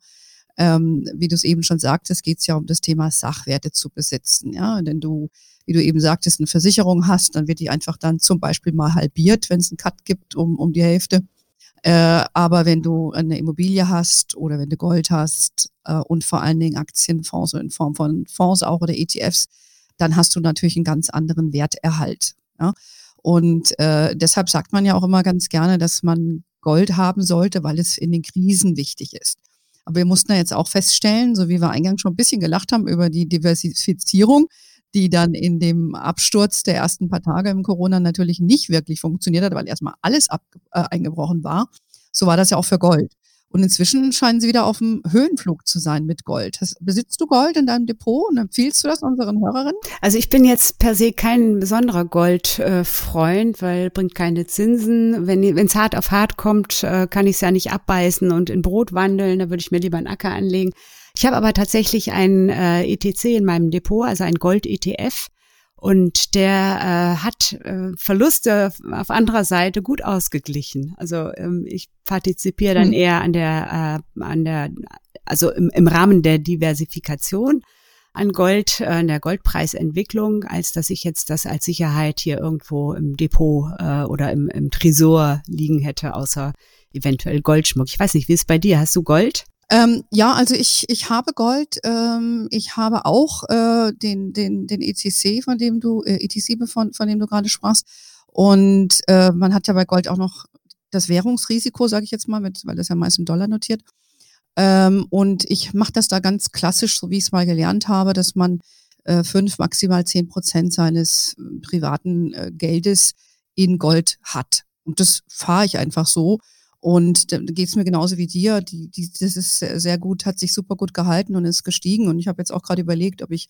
Ähm, 0.56 1.08
wie 1.14 1.28
du 1.28 1.34
es 1.34 1.44
eben 1.44 1.62
schon 1.62 1.78
sagtest, 1.78 2.22
geht 2.22 2.38
es 2.38 2.46
ja 2.46 2.56
um 2.56 2.66
das 2.66 2.80
Thema 2.80 3.10
Sachwerte 3.10 3.72
zu 3.72 3.90
besitzen. 3.90 4.52
Ja, 4.52 4.80
denn 4.82 5.00
du, 5.00 5.28
wie 5.66 5.72
du 5.72 5.82
eben 5.82 6.00
sagtest, 6.00 6.40
eine 6.40 6.46
Versicherung 6.46 7.06
hast, 7.06 7.34
dann 7.34 7.48
wird 7.48 7.60
die 7.60 7.70
einfach 7.70 7.96
dann 7.96 8.18
zum 8.18 8.40
Beispiel 8.40 8.72
mal 8.72 8.94
halbiert, 8.94 9.50
wenn 9.50 9.60
es 9.60 9.70
einen 9.70 9.78
Cut 9.78 10.04
gibt 10.04 10.34
um, 10.34 10.58
um 10.58 10.72
die 10.72 10.82
Hälfte. 10.82 11.22
Äh, 11.82 12.24
aber 12.32 12.64
wenn 12.64 12.82
du 12.82 13.12
eine 13.12 13.38
Immobilie 13.38 13.88
hast 13.88 14.36
oder 14.36 14.58
wenn 14.58 14.70
du 14.70 14.76
Gold 14.76 15.10
hast 15.10 15.70
äh, 15.84 15.94
und 15.94 16.24
vor 16.24 16.42
allen 16.42 16.58
Dingen 16.58 16.76
Aktienfonds 16.76 17.52
in 17.54 17.70
Form 17.70 17.94
von 17.94 18.26
Fonds 18.26 18.62
auch 18.62 18.80
oder 18.80 18.96
ETFs, 18.96 19.46
dann 19.98 20.16
hast 20.16 20.34
du 20.34 20.40
natürlich 20.40 20.76
einen 20.76 20.84
ganz 20.84 21.10
anderen 21.10 21.52
Werterhalt. 21.52 22.34
Ja? 22.58 22.72
Und 23.22 23.78
äh, 23.78 24.16
deshalb 24.16 24.48
sagt 24.48 24.72
man 24.72 24.84
ja 24.84 24.94
auch 24.94 25.04
immer 25.04 25.22
ganz 25.22 25.48
gerne, 25.48 25.78
dass 25.78 26.02
man 26.02 26.44
Gold 26.60 26.96
haben 26.96 27.22
sollte, 27.22 27.62
weil 27.62 27.78
es 27.78 27.98
in 27.98 28.10
den 28.10 28.22
Krisen 28.22 28.76
wichtig 28.76 29.14
ist. 29.14 29.38
Aber 29.86 29.96
wir 29.96 30.04
mussten 30.04 30.32
ja 30.32 30.38
jetzt 30.38 30.52
auch 30.52 30.68
feststellen, 30.68 31.34
so 31.34 31.48
wie 31.48 31.60
wir 31.60 31.70
eingangs 31.70 32.00
schon 32.02 32.12
ein 32.12 32.16
bisschen 32.16 32.40
gelacht 32.40 32.72
haben 32.72 32.88
über 32.88 33.08
die 33.08 33.26
Diversifizierung, 33.28 34.48
die 34.94 35.08
dann 35.08 35.32
in 35.32 35.60
dem 35.60 35.94
Absturz 35.94 36.64
der 36.64 36.76
ersten 36.76 37.08
paar 37.08 37.22
Tage 37.22 37.50
im 37.50 37.62
Corona 37.62 38.00
natürlich 38.00 38.40
nicht 38.40 38.68
wirklich 38.68 39.00
funktioniert 39.00 39.44
hat, 39.44 39.54
weil 39.54 39.68
erstmal 39.68 39.94
alles 40.02 40.28
ab, 40.28 40.42
äh, 40.72 40.84
eingebrochen 40.90 41.44
war. 41.44 41.68
So 42.12 42.26
war 42.26 42.36
das 42.36 42.50
ja 42.50 42.56
auch 42.56 42.64
für 42.64 42.78
Gold. 42.78 43.12
Und 43.48 43.62
inzwischen 43.62 44.12
scheinen 44.12 44.40
sie 44.40 44.48
wieder 44.48 44.66
auf 44.66 44.78
dem 44.78 45.02
Höhenflug 45.08 45.66
zu 45.66 45.78
sein 45.78 46.04
mit 46.04 46.24
Gold. 46.24 46.58
Hast, 46.60 46.76
besitzt 46.80 47.20
du 47.20 47.26
Gold 47.26 47.56
in 47.56 47.66
deinem 47.66 47.86
Depot 47.86 48.28
und 48.28 48.36
empfiehlst 48.36 48.84
du 48.84 48.88
das 48.88 49.02
unseren 49.02 49.40
Hörerinnen? 49.40 49.80
Also 50.00 50.18
ich 50.18 50.28
bin 50.28 50.44
jetzt 50.44 50.78
per 50.78 50.94
se 50.94 51.12
kein 51.12 51.60
besonderer 51.60 52.04
Goldfreund, 52.04 53.58
äh, 53.58 53.62
weil 53.62 53.90
bringt 53.90 54.14
keine 54.14 54.46
Zinsen. 54.46 55.26
Wenn 55.26 55.42
es 55.44 55.74
hart 55.74 55.96
auf 55.96 56.10
hart 56.10 56.36
kommt, 56.36 56.82
äh, 56.82 57.06
kann 57.06 57.26
ich 57.26 57.36
es 57.36 57.40
ja 57.40 57.50
nicht 57.50 57.72
abbeißen 57.72 58.32
und 58.32 58.50
in 58.50 58.62
Brot 58.62 58.92
wandeln. 58.92 59.38
Da 59.38 59.48
würde 59.48 59.60
ich 59.60 59.70
mir 59.70 59.78
lieber 59.78 59.98
einen 59.98 60.08
Acker 60.08 60.30
anlegen. 60.30 60.72
Ich 61.16 61.24
habe 61.24 61.36
aber 61.36 61.54
tatsächlich 61.54 62.12
ein 62.12 62.50
äh, 62.50 62.84
ETC 62.84 63.24
in 63.36 63.44
meinem 63.44 63.70
Depot, 63.70 64.06
also 64.06 64.24
ein 64.24 64.34
Gold-ETF. 64.34 65.28
Und 65.78 66.34
der 66.34 67.18
äh, 67.20 67.22
hat 67.22 67.52
äh, 67.52 67.92
Verluste 67.98 68.72
auf 68.92 69.10
anderer 69.10 69.44
Seite 69.44 69.82
gut 69.82 70.02
ausgeglichen. 70.02 70.94
Also 70.96 71.30
ähm, 71.36 71.64
ich 71.66 71.88
partizipiere 72.04 72.74
dann 72.74 72.88
mhm. 72.88 72.94
eher 72.94 73.20
an 73.20 73.32
der, 73.34 74.02
äh, 74.16 74.22
an 74.22 74.44
der, 74.44 74.70
also 75.26 75.52
im, 75.52 75.70
im 75.70 75.86
Rahmen 75.86 76.22
der 76.22 76.38
Diversifikation 76.38 77.62
an 78.14 78.32
Gold, 78.32 78.80
äh, 78.80 78.86
an 78.86 79.08
der 79.08 79.20
Goldpreisentwicklung, 79.20 80.44
als 80.44 80.72
dass 80.72 80.88
ich 80.88 81.04
jetzt 81.04 81.28
das 81.28 81.44
als 81.44 81.66
Sicherheit 81.66 82.20
hier 82.20 82.38
irgendwo 82.38 82.94
im 82.94 83.16
Depot 83.16 83.70
äh, 83.78 84.04
oder 84.04 84.32
im, 84.32 84.48
im 84.48 84.70
Tresor 84.70 85.42
liegen 85.46 85.80
hätte, 85.80 86.14
außer 86.14 86.54
eventuell 86.94 87.42
Goldschmuck. 87.42 87.88
Ich 87.88 87.98
weiß 87.98 88.14
nicht, 88.14 88.28
wie 88.28 88.32
ist 88.32 88.40
es 88.40 88.46
bei 88.46 88.58
dir? 88.58 88.80
Hast 88.80 88.96
du 88.96 89.02
Gold? 89.02 89.44
Ähm, 89.68 90.04
ja, 90.12 90.32
also 90.32 90.54
ich, 90.54 90.84
ich 90.88 91.10
habe 91.10 91.32
Gold. 91.32 91.78
Ähm, 91.84 92.48
ich 92.50 92.76
habe 92.76 93.04
auch 93.04 93.42
äh, 93.48 93.92
den, 93.92 94.32
den, 94.32 94.66
den 94.66 94.80
ETC, 94.80 95.42
von 95.42 95.58
dem 95.58 95.80
du, 95.80 96.02
äh, 96.04 96.24
ETC, 96.24 96.68
von, 96.68 96.92
von 96.92 97.08
dem 97.08 97.18
du 97.18 97.26
gerade 97.26 97.48
sprachst. 97.48 97.86
Und 98.26 99.00
äh, 99.08 99.32
man 99.32 99.54
hat 99.54 99.66
ja 99.66 99.74
bei 99.74 99.84
Gold 99.84 100.08
auch 100.08 100.18
noch 100.18 100.44
das 100.90 101.08
Währungsrisiko, 101.08 101.88
sage 101.88 102.04
ich 102.04 102.10
jetzt 102.10 102.28
mal, 102.28 102.40
mit, 102.40 102.62
weil 102.64 102.76
das 102.76 102.88
ja 102.88 102.94
meist 102.94 103.18
im 103.18 103.24
Dollar 103.24 103.48
notiert. 103.48 103.82
Ähm, 104.56 105.06
und 105.10 105.44
ich 105.50 105.74
mache 105.74 105.92
das 105.92 106.08
da 106.08 106.20
ganz 106.20 106.52
klassisch, 106.52 106.98
so 106.98 107.10
wie 107.10 107.18
ich 107.18 107.24
es 107.24 107.32
mal 107.32 107.46
gelernt 107.46 107.88
habe, 107.88 108.12
dass 108.12 108.34
man 108.34 108.60
äh, 109.04 109.24
fünf, 109.24 109.58
maximal 109.58 110.04
zehn 110.04 110.28
Prozent 110.28 110.72
seines 110.72 111.34
äh, 111.38 111.60
privaten 111.60 112.32
äh, 112.32 112.52
Geldes 112.52 113.12
in 113.54 113.78
Gold 113.78 114.18
hat. 114.22 114.62
Und 114.84 115.00
das 115.00 115.22
fahre 115.28 115.66
ich 115.66 115.78
einfach 115.78 116.06
so. 116.06 116.38
Und 116.86 117.32
da 117.32 117.38
geht 117.38 117.66
es 117.66 117.74
mir 117.74 117.82
genauso 117.82 118.16
wie 118.16 118.28
dir. 118.28 118.60
Die, 118.60 118.88
die, 118.88 119.10
das 119.10 119.34
ist 119.34 119.58
sehr 119.58 119.98
gut, 119.98 120.24
hat 120.24 120.38
sich 120.38 120.52
super 120.52 120.76
gut 120.76 120.94
gehalten 120.94 121.34
und 121.34 121.44
ist 121.44 121.64
gestiegen. 121.64 122.06
Und 122.06 122.20
ich 122.20 122.28
habe 122.28 122.40
jetzt 122.40 122.52
auch 122.52 122.62
gerade 122.62 122.80
überlegt, 122.80 123.22
ob 123.22 123.32
ich 123.32 123.48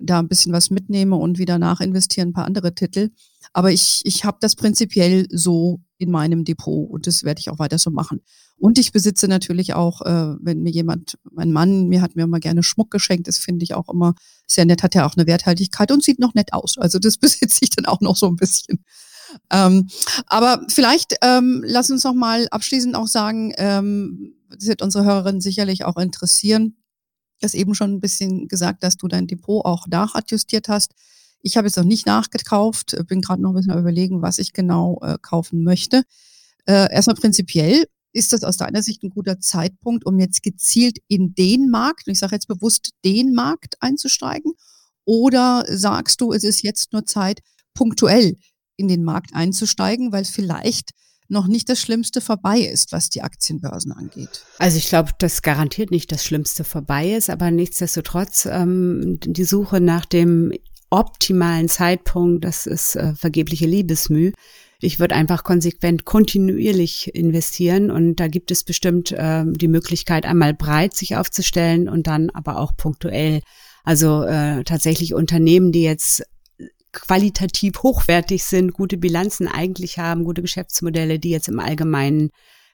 da 0.00 0.18
ein 0.18 0.26
bisschen 0.26 0.52
was 0.52 0.68
mitnehme 0.70 1.14
und 1.14 1.38
wieder 1.38 1.60
nachinvestieren, 1.60 2.30
ein 2.30 2.32
paar 2.32 2.44
andere 2.44 2.74
Titel. 2.74 3.10
Aber 3.52 3.70
ich, 3.70 4.00
ich 4.02 4.24
habe 4.24 4.38
das 4.40 4.56
prinzipiell 4.56 5.28
so 5.30 5.80
in 5.98 6.10
meinem 6.10 6.44
Depot 6.44 6.90
und 6.90 7.06
das 7.06 7.22
werde 7.22 7.38
ich 7.38 7.50
auch 7.50 7.60
weiter 7.60 7.78
so 7.78 7.92
machen. 7.92 8.20
Und 8.56 8.80
ich 8.80 8.90
besitze 8.90 9.28
natürlich 9.28 9.74
auch, 9.74 10.02
äh, 10.02 10.34
wenn 10.40 10.62
mir 10.62 10.72
jemand, 10.72 11.18
mein 11.30 11.52
Mann, 11.52 11.86
mir 11.86 12.02
hat 12.02 12.16
mir 12.16 12.24
immer 12.24 12.40
gerne 12.40 12.64
Schmuck 12.64 12.90
geschenkt, 12.90 13.28
das 13.28 13.38
finde 13.38 13.62
ich 13.62 13.74
auch 13.74 13.90
immer 13.90 14.14
sehr 14.48 14.64
nett, 14.64 14.82
hat 14.82 14.96
ja 14.96 15.06
auch 15.06 15.16
eine 15.16 15.28
Werthaltigkeit 15.28 15.92
und 15.92 16.02
sieht 16.02 16.18
noch 16.18 16.34
nett 16.34 16.52
aus. 16.52 16.78
Also 16.78 16.98
das 16.98 17.16
besitze 17.18 17.60
ich 17.62 17.70
dann 17.70 17.84
auch 17.84 18.00
noch 18.00 18.16
so 18.16 18.26
ein 18.26 18.34
bisschen. 18.34 18.82
Ähm, 19.50 19.88
aber 20.26 20.64
vielleicht 20.68 21.16
ähm, 21.22 21.62
lass 21.66 21.90
uns 21.90 22.04
noch 22.04 22.14
mal 22.14 22.48
abschließend 22.50 22.94
auch 22.94 23.06
sagen, 23.06 23.52
ähm, 23.56 24.34
das 24.50 24.66
wird 24.66 24.82
unsere 24.82 25.04
Hörerinnen 25.04 25.40
sicherlich 25.40 25.84
auch 25.84 25.96
interessieren. 25.96 26.76
Du 27.40 27.46
hast 27.46 27.54
eben 27.54 27.74
schon 27.74 27.94
ein 27.94 28.00
bisschen 28.00 28.48
gesagt, 28.48 28.82
dass 28.82 28.96
du 28.96 29.08
dein 29.08 29.26
Depot 29.26 29.64
auch 29.64 29.86
nachadjustiert 29.86 30.68
hast. 30.68 30.92
Ich 31.40 31.56
habe 31.56 31.66
jetzt 31.66 31.76
noch 31.76 31.84
nicht 31.84 32.06
nachgekauft, 32.06 32.96
bin 33.08 33.20
gerade 33.20 33.42
noch 33.42 33.50
ein 33.50 33.56
bisschen 33.56 33.78
überlegen, 33.78 34.22
was 34.22 34.38
ich 34.38 34.52
genau 34.52 35.00
äh, 35.02 35.18
kaufen 35.20 35.64
möchte. 35.64 36.04
Äh, 36.66 36.92
erstmal 36.92 37.16
prinzipiell 37.16 37.86
ist 38.12 38.32
das 38.32 38.44
aus 38.44 38.58
deiner 38.58 38.82
Sicht 38.82 39.02
ein 39.02 39.10
guter 39.10 39.40
Zeitpunkt, 39.40 40.06
um 40.06 40.18
jetzt 40.18 40.42
gezielt 40.42 40.98
in 41.08 41.34
den 41.34 41.70
Markt, 41.70 42.06
und 42.06 42.12
ich 42.12 42.18
sage 42.18 42.34
jetzt 42.34 42.46
bewusst 42.46 42.90
den 43.04 43.34
Markt 43.34 43.76
einzusteigen? 43.80 44.52
Oder 45.04 45.64
sagst 45.68 46.20
du, 46.20 46.32
es 46.32 46.44
ist 46.44 46.62
jetzt 46.62 46.92
nur 46.92 47.06
Zeit, 47.06 47.40
punktuell 47.74 48.36
in 48.82 48.88
den 48.88 49.04
Markt 49.04 49.34
einzusteigen, 49.34 50.12
weil 50.12 50.24
vielleicht 50.24 50.90
noch 51.28 51.46
nicht 51.46 51.68
das 51.68 51.80
Schlimmste 51.80 52.20
vorbei 52.20 52.60
ist, 52.60 52.92
was 52.92 53.08
die 53.08 53.22
Aktienbörsen 53.22 53.92
angeht. 53.92 54.44
Also 54.58 54.76
ich 54.76 54.88
glaube, 54.88 55.12
das 55.18 55.42
garantiert 55.42 55.90
nicht 55.90 56.12
das 56.12 56.24
Schlimmste 56.24 56.62
vorbei 56.62 57.12
ist, 57.12 57.30
aber 57.30 57.50
nichtsdestotrotz 57.50 58.46
ähm, 58.46 59.18
die 59.20 59.44
Suche 59.44 59.80
nach 59.80 60.04
dem 60.04 60.52
optimalen 60.90 61.68
Zeitpunkt, 61.68 62.44
das 62.44 62.66
ist 62.66 62.96
äh, 62.96 63.14
vergebliche 63.14 63.66
Liebesmüh. 63.66 64.32
Ich 64.80 64.98
würde 64.98 65.14
einfach 65.14 65.42
konsequent 65.42 66.04
kontinuierlich 66.04 67.14
investieren 67.14 67.90
und 67.90 68.16
da 68.16 68.28
gibt 68.28 68.50
es 68.50 68.62
bestimmt 68.62 69.12
äh, 69.12 69.44
die 69.46 69.68
Möglichkeit, 69.68 70.26
einmal 70.26 70.54
breit 70.54 70.94
sich 70.94 71.16
aufzustellen 71.16 71.88
und 71.88 72.08
dann 72.08 72.30
aber 72.30 72.58
auch 72.58 72.76
punktuell. 72.76 73.40
Also 73.84 74.22
äh, 74.24 74.64
tatsächlich 74.64 75.14
Unternehmen, 75.14 75.72
die 75.72 75.82
jetzt 75.82 76.24
qualitativ 76.92 77.82
hochwertig 77.82 78.44
sind, 78.44 78.72
gute 78.72 78.96
Bilanzen 78.96 79.48
eigentlich 79.48 79.98
haben, 79.98 80.24
gute 80.24 80.42
Geschäftsmodelle, 80.42 81.18
die 81.18 81.30
jetzt 81.30 81.48
im 81.48 81.58
allgemeinen 81.58 82.30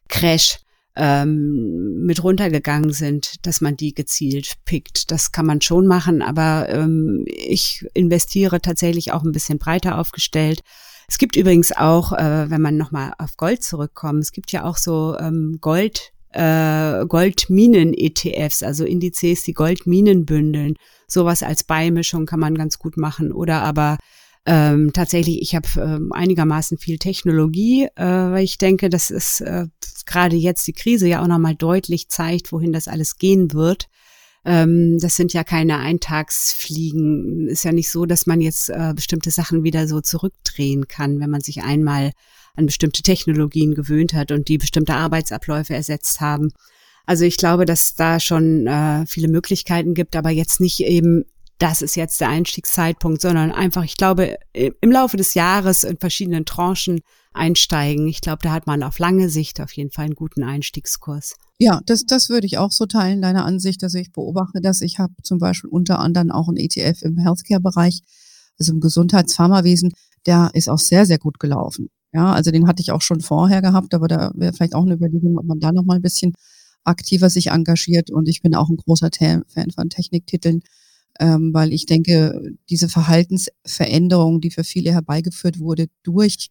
Crash 0.09 0.59
ähm, 0.97 2.05
mit 2.05 2.23
runtergegangen 2.23 2.93
sind, 2.93 3.47
dass 3.47 3.61
man 3.61 3.77
die 3.77 3.95
gezielt 3.95 4.55
pickt. 4.65 5.11
Das 5.13 5.31
kann 5.31 5.47
man 5.47 5.61
schon 5.61 5.87
machen, 5.87 6.23
aber 6.23 6.69
ähm, 6.69 7.25
ich 7.27 7.87
investiere 7.95 8.61
tatsächlich 8.61 9.13
auch 9.13 9.23
ein 9.23 9.33
bisschen 9.33 9.59
breiter 9.59 9.99
aufgestellt. 9.99 10.63
Es 11.07 11.17
gibt 11.17 11.37
übrigens 11.37 11.73
auch, 11.73 12.13
äh, 12.13 12.51
wenn 12.51 12.61
man 12.61 12.77
nochmal 12.77 13.15
auf 13.19 13.37
Gold 13.37 13.63
zurückkommt, 13.63 14.21
es 14.21 14.33
gibt 14.33 14.51
ja 14.51 14.65
auch 14.65 14.77
so 14.77 15.17
ähm, 15.19 15.59
Gold, 15.61 16.13
äh, 16.39 17.05
Goldminen-ETFs, 17.07 18.63
also 18.63 18.85
Indizes, 18.85 19.43
die 19.43 19.55
Goldminen 19.55 20.25
bündeln. 20.25 20.77
Sowas 21.09 21.43
als 21.43 21.65
Beimischung 21.65 22.27
kann 22.27 22.39
man 22.39 22.55
ganz 22.55 22.79
gut 22.79 22.97
machen. 22.97 23.33
Oder 23.33 23.63
aber 23.63 23.99
ähm, 24.47 24.93
tatsächlich, 24.93 25.43
ich 25.43 25.57
habe 25.57 25.69
ähm, 25.77 26.13
einigermaßen 26.13 26.79
viel 26.79 26.99
Technologie, 26.99 27.89
äh, 27.97 28.05
weil 28.05 28.45
ich 28.45 28.57
denke, 28.57 28.89
dass 28.89 29.11
es 29.11 29.41
äh, 29.41 29.67
gerade 30.07 30.37
jetzt 30.37 30.67
die 30.69 30.73
Krise 30.73 31.09
ja 31.09 31.23
auch 31.23 31.27
nochmal 31.27 31.57
deutlich 31.57 32.09
zeigt, 32.09 32.53
wohin 32.53 32.73
das 32.73 32.87
alles 32.87 33.17
gehen 33.19 33.53
wird. 33.53 33.89
Ähm, 34.49 34.99
das 34.99 35.15
sind 35.15 35.35
ja 35.35 35.45
keine 35.45 35.77
Eintagsfliegen. 35.77 37.49
Ist 37.49 37.65
ja 37.65 37.73
nicht 37.73 37.91
so, 37.91 38.07
dass 38.07 38.25
man 38.25 38.41
jetzt 38.41 38.71
äh, 38.71 38.95
bestimmte 38.95 39.31
Sachen 39.31 39.63
wieder 39.63 39.87
so 39.87 40.01
zurückdrehen 40.01 40.89
kann, 40.89 41.21
wenn 41.21 41.29
man 41.29 41.43
sich 41.43 41.63
einmal 41.63 42.13
an 42.57 42.65
bestimmte 42.65 43.03
Technologien 43.03 43.75
gewöhnt 43.75 44.15
hat 44.15 44.33
und 44.33 44.49
die 44.49 44.57
bestimmte 44.57 44.95
Arbeitsabläufe 44.95 45.75
ersetzt 45.75 46.23
haben. 46.23 46.49
Also 47.05 47.27
ich 47.27 47.37
glaube, 47.37 47.67
dass 47.67 47.95
da 47.95 48.21
schon 48.21 48.67
äh, 48.67 49.05
viele 49.07 49.29
Möglichkeiten 49.29 49.93
gibt, 49.93 50.17
aber 50.17 50.31
jetzt 50.31 50.61
nicht 50.61 50.81
eben 50.81 51.27
das 51.59 51.83
ist 51.83 51.97
jetzt 51.97 52.21
der 52.21 52.29
Einstiegszeitpunkt, 52.29 53.21
sondern 53.21 53.51
einfach, 53.51 53.83
ich 53.83 53.97
glaube, 53.97 54.37
im 54.53 54.93
Laufe 54.93 55.17
des 55.17 55.35
Jahres 55.35 55.83
in 55.83 55.99
verschiedenen 55.99 56.45
Tranchen 56.45 57.01
einsteigen. 57.33 58.07
Ich 58.07 58.21
glaube, 58.21 58.39
da 58.43 58.53
hat 58.53 58.67
man 58.67 58.83
auf 58.83 58.99
lange 58.99 59.29
Sicht 59.29 59.61
auf 59.61 59.73
jeden 59.73 59.91
Fall 59.91 60.07
einen 60.07 60.15
guten 60.15 60.45
Einstiegskurs. 60.45 61.35
Ja, 61.59 61.81
das, 61.87 62.05
das 62.05 62.29
würde 62.29 62.47
ich 62.47 62.59
auch 62.59 62.71
so 62.71 62.87
teilen, 62.87 63.23
deine 63.23 63.45
Ansicht. 63.45 63.83
Also 63.83 63.99
ich 63.99 64.13
beobachte 64.13 64.61
das. 64.61 64.81
Ich 64.81 64.99
habe 64.99 65.13
zum 65.23 65.39
Beispiel 65.39 65.71
unter 65.71 65.99
anderem 65.99 66.31
auch 66.31 66.49
einen 66.49 66.59
ETF 66.59 67.03
im 67.03 67.19
Healthcare-Bereich, 67.19 68.01
also 68.59 68.73
im 68.73 68.81
Gesundheitspharmawesen. 68.81 69.93
Der 70.27 70.51
ist 70.55 70.69
auch 70.69 70.79
sehr, 70.79 71.07
sehr 71.07 71.19
gut 71.19 71.41
gelaufen. 71.41 71.89
Ja, 72.13 72.33
also 72.33 72.51
den 72.51 72.69
hatte 72.69 72.83
ich 72.83 72.93
auch 72.93 73.03
schon 73.03 73.21
vorher 73.21 73.63
gehabt, 73.63 73.95
aber 73.95 74.09
da 74.09 74.31
wäre 74.35 74.53
vielleicht 74.53 74.75
auch 74.75 74.85
eine 74.85 74.95
Überlegung, 74.95 75.37
ob 75.39 75.45
man 75.45 75.61
da 75.61 75.73
noch 75.73 75.85
mal 75.85 75.97
ein 75.97 76.03
bisschen 76.03 76.33
aktiver 76.85 77.31
sich 77.31 77.49
engagiert. 77.49 78.11
Und 78.11 78.29
ich 78.29 78.43
bin 78.43 78.55
auch 78.55 78.69
ein 78.69 78.77
großer 78.77 79.11
Fan 79.13 79.71
von 79.73 79.91
Techniktiteln 79.91 80.63
ähm, 81.19 81.53
weil 81.53 81.73
ich 81.73 81.87
denke, 81.87 82.41
diese 82.71 82.89
Verhaltensveränderung, 82.89 84.41
die 84.41 84.51
für 84.51 84.65
viele 84.65 84.93
herbeigeführt 84.93 85.59
wurde 85.59 85.87
durch 86.03 86.49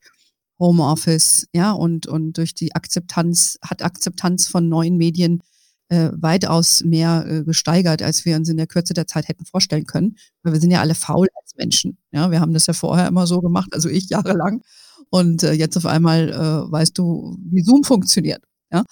Homeoffice, 0.59 1.47
ja, 1.53 1.71
und, 1.71 2.07
und 2.07 2.37
durch 2.37 2.53
die 2.53 2.75
Akzeptanz, 2.75 3.57
hat 3.61 3.83
Akzeptanz 3.83 4.47
von 4.47 4.69
neuen 4.69 4.97
Medien 4.97 5.41
äh, 5.89 6.09
weitaus 6.13 6.83
mehr 6.83 7.25
äh, 7.27 7.43
gesteigert, 7.43 8.01
als 8.01 8.25
wir 8.25 8.35
uns 8.35 8.49
in 8.49 8.57
der 8.57 8.67
Kürze 8.67 8.93
der 8.93 9.07
Zeit 9.07 9.27
hätten 9.27 9.45
vorstellen 9.45 9.85
können. 9.85 10.17
Weil 10.43 10.53
wir 10.53 10.59
sind 10.59 10.71
ja 10.71 10.81
alle 10.81 10.95
faul 10.95 11.27
als 11.41 11.55
Menschen. 11.55 11.97
Ja, 12.11 12.31
wir 12.31 12.41
haben 12.41 12.53
das 12.53 12.67
ja 12.67 12.73
vorher 12.73 13.07
immer 13.07 13.27
so 13.27 13.39
gemacht, 13.39 13.69
also 13.73 13.89
ich 13.89 14.09
jahrelang. 14.09 14.61
Und 15.09 15.43
äh, 15.43 15.53
jetzt 15.53 15.77
auf 15.77 15.85
einmal 15.85 16.29
äh, 16.29 16.71
weißt 16.71 16.97
du, 16.97 17.37
wie 17.49 17.63
Zoom 17.63 17.83
funktioniert. 17.83 18.43
Ja. 18.71 18.83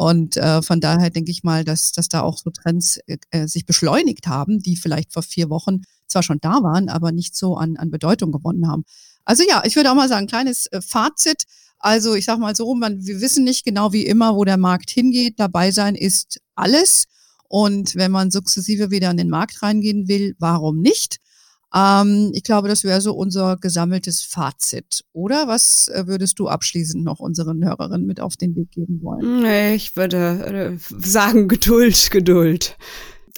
Und 0.00 0.38
äh, 0.38 0.62
von 0.62 0.80
daher 0.80 1.10
denke 1.10 1.30
ich 1.30 1.44
mal, 1.44 1.62
dass, 1.62 1.92
dass 1.92 2.08
da 2.08 2.22
auch 2.22 2.38
so 2.38 2.48
Trends 2.48 3.00
äh, 3.06 3.18
äh, 3.32 3.46
sich 3.46 3.66
beschleunigt 3.66 4.28
haben, 4.28 4.58
die 4.58 4.76
vielleicht 4.76 5.12
vor 5.12 5.22
vier 5.22 5.50
Wochen 5.50 5.82
zwar 6.06 6.22
schon 6.22 6.40
da 6.40 6.62
waren, 6.62 6.88
aber 6.88 7.12
nicht 7.12 7.36
so 7.36 7.58
an, 7.58 7.76
an 7.76 7.90
Bedeutung 7.90 8.32
gewonnen 8.32 8.66
haben. 8.66 8.86
Also 9.26 9.44
ja, 9.46 9.62
ich 9.66 9.76
würde 9.76 9.90
auch 9.90 9.94
mal 9.94 10.08
sagen, 10.08 10.26
kleines 10.26 10.68
äh, 10.68 10.80
Fazit. 10.80 11.42
Also 11.78 12.14
ich 12.14 12.24
sage 12.24 12.40
mal 12.40 12.56
so, 12.56 12.74
man, 12.74 13.04
wir 13.04 13.20
wissen 13.20 13.44
nicht 13.44 13.62
genau 13.62 13.92
wie 13.92 14.06
immer, 14.06 14.36
wo 14.36 14.44
der 14.46 14.56
Markt 14.56 14.88
hingeht. 14.88 15.34
Dabei 15.38 15.70
sein 15.70 15.94
ist 15.96 16.40
alles. 16.54 17.04
Und 17.50 17.94
wenn 17.94 18.10
man 18.10 18.30
sukzessive 18.30 18.90
wieder 18.90 19.10
in 19.10 19.18
den 19.18 19.28
Markt 19.28 19.62
reingehen 19.62 20.08
will, 20.08 20.34
warum 20.38 20.80
nicht? 20.80 21.18
Ähm, 21.74 22.32
ich 22.34 22.42
glaube, 22.42 22.68
das 22.68 22.84
wäre 22.84 23.00
so 23.00 23.14
unser 23.14 23.56
gesammeltes 23.56 24.22
Fazit. 24.22 25.04
Oder 25.12 25.46
was 25.46 25.88
äh, 25.88 26.06
würdest 26.06 26.38
du 26.38 26.48
abschließend 26.48 27.04
noch 27.04 27.20
unseren 27.20 27.64
Hörerinnen 27.64 28.06
mit 28.06 28.20
auf 28.20 28.36
den 28.36 28.56
Weg 28.56 28.72
geben 28.72 29.00
wollen? 29.02 29.44
Ich 29.74 29.96
würde 29.96 30.76
äh, 30.76 30.98
sagen, 30.98 31.48
Geduld, 31.48 32.10
Geduld 32.10 32.76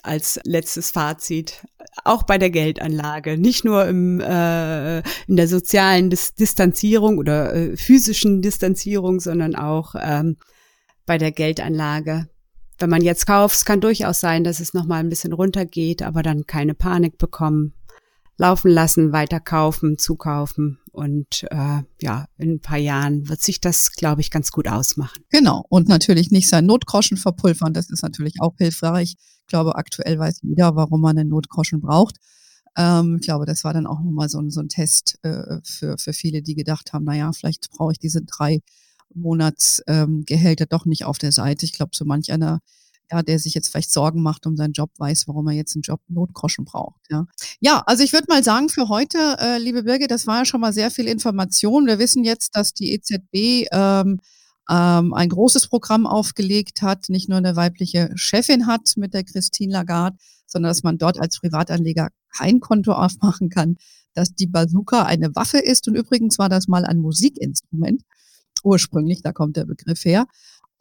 als 0.03 0.41
letztes 0.45 0.91
Fazit. 0.91 1.65
Auch 2.05 2.23
bei 2.23 2.39
der 2.39 2.51
Geldanlage, 2.51 3.37
nicht 3.37 3.65
nur 3.65 3.87
im, 3.87 4.19
äh, 4.19 4.99
in 5.27 5.37
der 5.37 5.47
sozialen 5.47 6.09
Dis 6.11 6.35
Distanzierung 6.35 7.19
oder 7.19 7.55
äh, 7.55 7.77
physischen 7.77 8.41
Distanzierung, 8.41 9.21
sondern 9.21 9.55
auch 9.55 9.95
ähm, 10.01 10.39
bei 11.05 11.19
der 11.19 11.33
Geldanlage. 11.33 12.29
Wenn 12.79 12.91
man 12.91 13.03
jetzt 13.03 13.27
kauft, 13.27 13.65
kann 13.67 13.81
durchaus 13.81 14.21
sein, 14.21 14.43
dass 14.43 14.59
es 14.59 14.75
nochmal 14.75 15.01
ein 15.01 15.11
bisschen 15.11 15.35
runtergeht, 15.35 16.03
aber 16.03 16.23
dann 16.23 16.47
keine 16.47 16.75
Panik 16.75 17.19
bekommen 17.19 17.75
laufen 18.37 18.71
lassen, 18.71 19.13
weiter 19.13 19.41
kaufen, 19.41 19.99
zukaufen. 19.99 20.79
Und 20.91 21.45
äh, 21.51 21.83
ja, 22.01 22.27
in 22.37 22.55
ein 22.55 22.61
paar 22.61 22.79
Jahren 22.79 23.29
wird 23.29 23.41
sich 23.41 23.61
das, 23.61 23.93
glaube 23.93 24.21
ich, 24.21 24.31
ganz 24.31 24.51
gut 24.53 24.69
ausmachen. 24.69 25.23
Genau. 25.31 25.65
Und 25.69 25.89
natürlich 25.89 26.31
nicht 26.31 26.49
sein 26.49 26.67
Notgroschen 26.67 27.17
verpulvern. 27.17 27.73
Das 27.73 27.91
ist 27.91 28.03
natürlich 28.03 28.35
auch 28.41 28.55
hilfreich. 28.59 29.15
Ich 29.17 29.47
glaube, 29.47 29.77
aktuell 29.77 30.19
weiß 30.19 30.41
jeder, 30.43 30.77
warum 30.77 31.01
man 31.01 31.19
einen 31.19 31.31
Notgroschen 31.31 31.81
braucht. 31.81 32.17
Ähm, 32.77 33.19
ich 33.21 33.27
glaube, 33.27 33.47
das 33.47 33.65
war 33.65 33.73
dann 33.73 33.87
auch 33.87 34.01
nochmal 34.01 34.29
so, 34.29 34.41
so 34.49 34.61
ein 34.61 34.69
Test 34.69 35.19
äh, 35.23 35.59
für, 35.65 35.99
für 35.99 36.13
viele, 36.13 36.43
die 36.43 36.55
gedacht 36.55 36.93
haben, 36.93 37.05
naja, 37.05 37.33
vielleicht 37.33 37.71
brauche 37.71 37.93
ich 37.93 37.99
diese 37.99 38.23
drei 38.23 38.61
Monatsgehälter 39.15 40.65
ähm, 40.65 40.69
doch 40.71 40.87
nicht 40.87 41.05
auf 41.05 41.19
der 41.19 41.33
Seite. 41.33 41.67
Ich 41.67 41.73
glaube, 41.73 41.93
so 41.95 42.05
manch 42.05 42.33
einer 42.33 42.61
ja, 43.13 43.23
der 43.23 43.39
sich 43.39 43.55
jetzt 43.55 43.69
vielleicht 43.71 43.93
Sorgen 43.93 44.23
macht 44.23 44.47
um 44.47 44.57
seinen 44.57 44.73
Job, 44.73 44.91
weiß, 44.97 45.29
warum 45.29 45.47
er 45.49 45.55
jetzt 45.55 45.77
einen 45.77 45.83
Job 45.83 46.01
Notgroschen 46.09 46.65
braucht. 46.65 47.01
Ja, 47.11 47.27
ja 47.61 47.83
also 47.87 48.03
ich 48.03 48.13
würde 48.13 48.27
mal 48.29 48.43
sagen, 48.43 48.71
für 48.71 48.89
heute, 48.89 49.37
äh, 49.39 49.59
liebe 49.59 49.83
Birgit, 49.83 50.11
das 50.11 50.27
war 50.27 50.39
ja 50.39 50.45
schon 50.45 50.63
mal 50.63 50.73
sehr 50.73 50.91
viel 50.91 51.07
Information. 51.07 51.87
Wir 51.87 51.99
wissen 51.99 52.25
jetzt, 52.25 52.57
dass 52.57 52.73
die 52.73 52.93
EZB 52.95 53.69
ähm, 53.71 54.19
ähm, 54.71 55.13
ein 55.13 55.29
großes 55.29 55.69
Programm 55.69 56.07
aufgelegt 56.07 56.81
hat, 56.81 57.09
nicht 57.09 57.29
nur 57.29 57.39
eine 57.39 57.55
weibliche 57.55 58.11
Chefin 58.15 58.67
hat 58.67 58.95
mit 58.97 59.13
der 59.13 59.25
Christine 59.25 59.73
Lagarde, 59.73 60.17
sondern 60.47 60.71
dass 60.71 60.83
man 60.83 60.97
dort 60.97 61.21
als 61.21 61.39
Privatanleger 61.39 62.09
kein 62.35 62.61
Konto 62.61 62.93
aufmachen 62.93 63.51
kann, 63.51 63.77
dass 64.15 64.35
die 64.35 64.47
Bazooka 64.47 65.03
eine 65.03 65.35
Waffe 65.35 65.59
ist. 65.59 65.87
Und 65.89 65.97
übrigens 65.97 66.39
war 66.39 66.49
das 66.49 66.67
mal 66.67 66.87
ein 66.87 66.99
Musikinstrument. 66.99 68.03
Ursprünglich, 68.63 69.23
da 69.23 69.33
kommt 69.33 69.57
der 69.57 69.65
Begriff 69.67 70.05
her. 70.05 70.27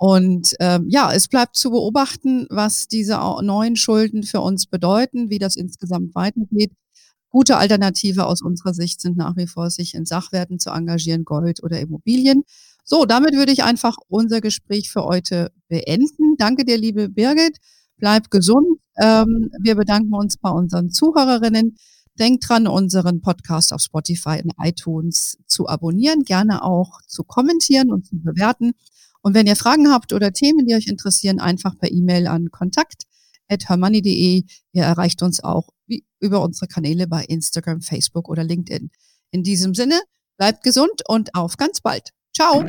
Und 0.01 0.55
ähm, 0.59 0.87
ja, 0.89 1.13
es 1.13 1.27
bleibt 1.27 1.55
zu 1.55 1.69
beobachten, 1.69 2.47
was 2.49 2.87
diese 2.87 3.19
neuen 3.43 3.75
Schulden 3.75 4.23
für 4.23 4.41
uns 4.41 4.65
bedeuten, 4.65 5.29
wie 5.29 5.37
das 5.37 5.55
insgesamt 5.55 6.15
weitergeht. 6.15 6.71
Gute 7.29 7.57
Alternative 7.57 8.25
aus 8.25 8.41
unserer 8.41 8.73
Sicht 8.73 8.99
sind 8.99 9.15
nach 9.15 9.37
wie 9.37 9.45
vor, 9.45 9.69
sich 9.69 9.93
in 9.93 10.07
Sachwerten 10.07 10.57
zu 10.57 10.71
engagieren, 10.71 11.23
Gold 11.23 11.61
oder 11.61 11.79
Immobilien. 11.79 12.41
So, 12.83 13.05
damit 13.05 13.35
würde 13.35 13.51
ich 13.51 13.61
einfach 13.61 13.95
unser 14.07 14.41
Gespräch 14.41 14.89
für 14.89 15.03
heute 15.03 15.51
beenden. 15.67 16.35
Danke 16.35 16.65
dir, 16.65 16.79
liebe 16.79 17.07
Birgit. 17.07 17.57
Bleib 17.97 18.31
gesund. 18.31 18.79
Ähm, 18.99 19.51
wir 19.61 19.75
bedanken 19.75 20.15
uns 20.15 20.35
bei 20.35 20.49
unseren 20.49 20.89
Zuhörerinnen. 20.89 21.77
Denkt 22.17 22.49
dran, 22.49 22.65
unseren 22.65 23.21
Podcast 23.21 23.71
auf 23.71 23.81
Spotify 23.81 24.41
und 24.43 24.53
iTunes 24.57 25.37
zu 25.45 25.67
abonnieren, 25.67 26.23
gerne 26.23 26.63
auch 26.63 27.03
zu 27.05 27.23
kommentieren 27.23 27.91
und 27.91 28.07
zu 28.07 28.15
bewerten. 28.19 28.73
Und 29.21 29.33
wenn 29.33 29.47
ihr 29.47 29.55
Fragen 29.55 29.91
habt 29.91 30.13
oder 30.13 30.33
Themen, 30.33 30.65
die 30.65 30.75
euch 30.75 30.87
interessieren, 30.87 31.39
einfach 31.39 31.77
per 31.77 31.91
E-Mail 31.91 32.27
an 32.27 32.49
kontakt.hermoney.de. 32.51 34.43
Ihr 34.73 34.83
erreicht 34.83 35.21
uns 35.21 35.43
auch 35.43 35.69
über 36.19 36.41
unsere 36.41 36.67
Kanäle 36.67 37.07
bei 37.07 37.23
Instagram, 37.25 37.81
Facebook 37.81 38.29
oder 38.29 38.43
LinkedIn. 38.43 38.89
In 39.31 39.43
diesem 39.43 39.73
Sinne, 39.73 40.01
bleibt 40.37 40.63
gesund 40.63 41.03
und 41.07 41.35
auf 41.35 41.57
ganz 41.57 41.81
bald. 41.81 42.09
Ciao. 42.33 42.65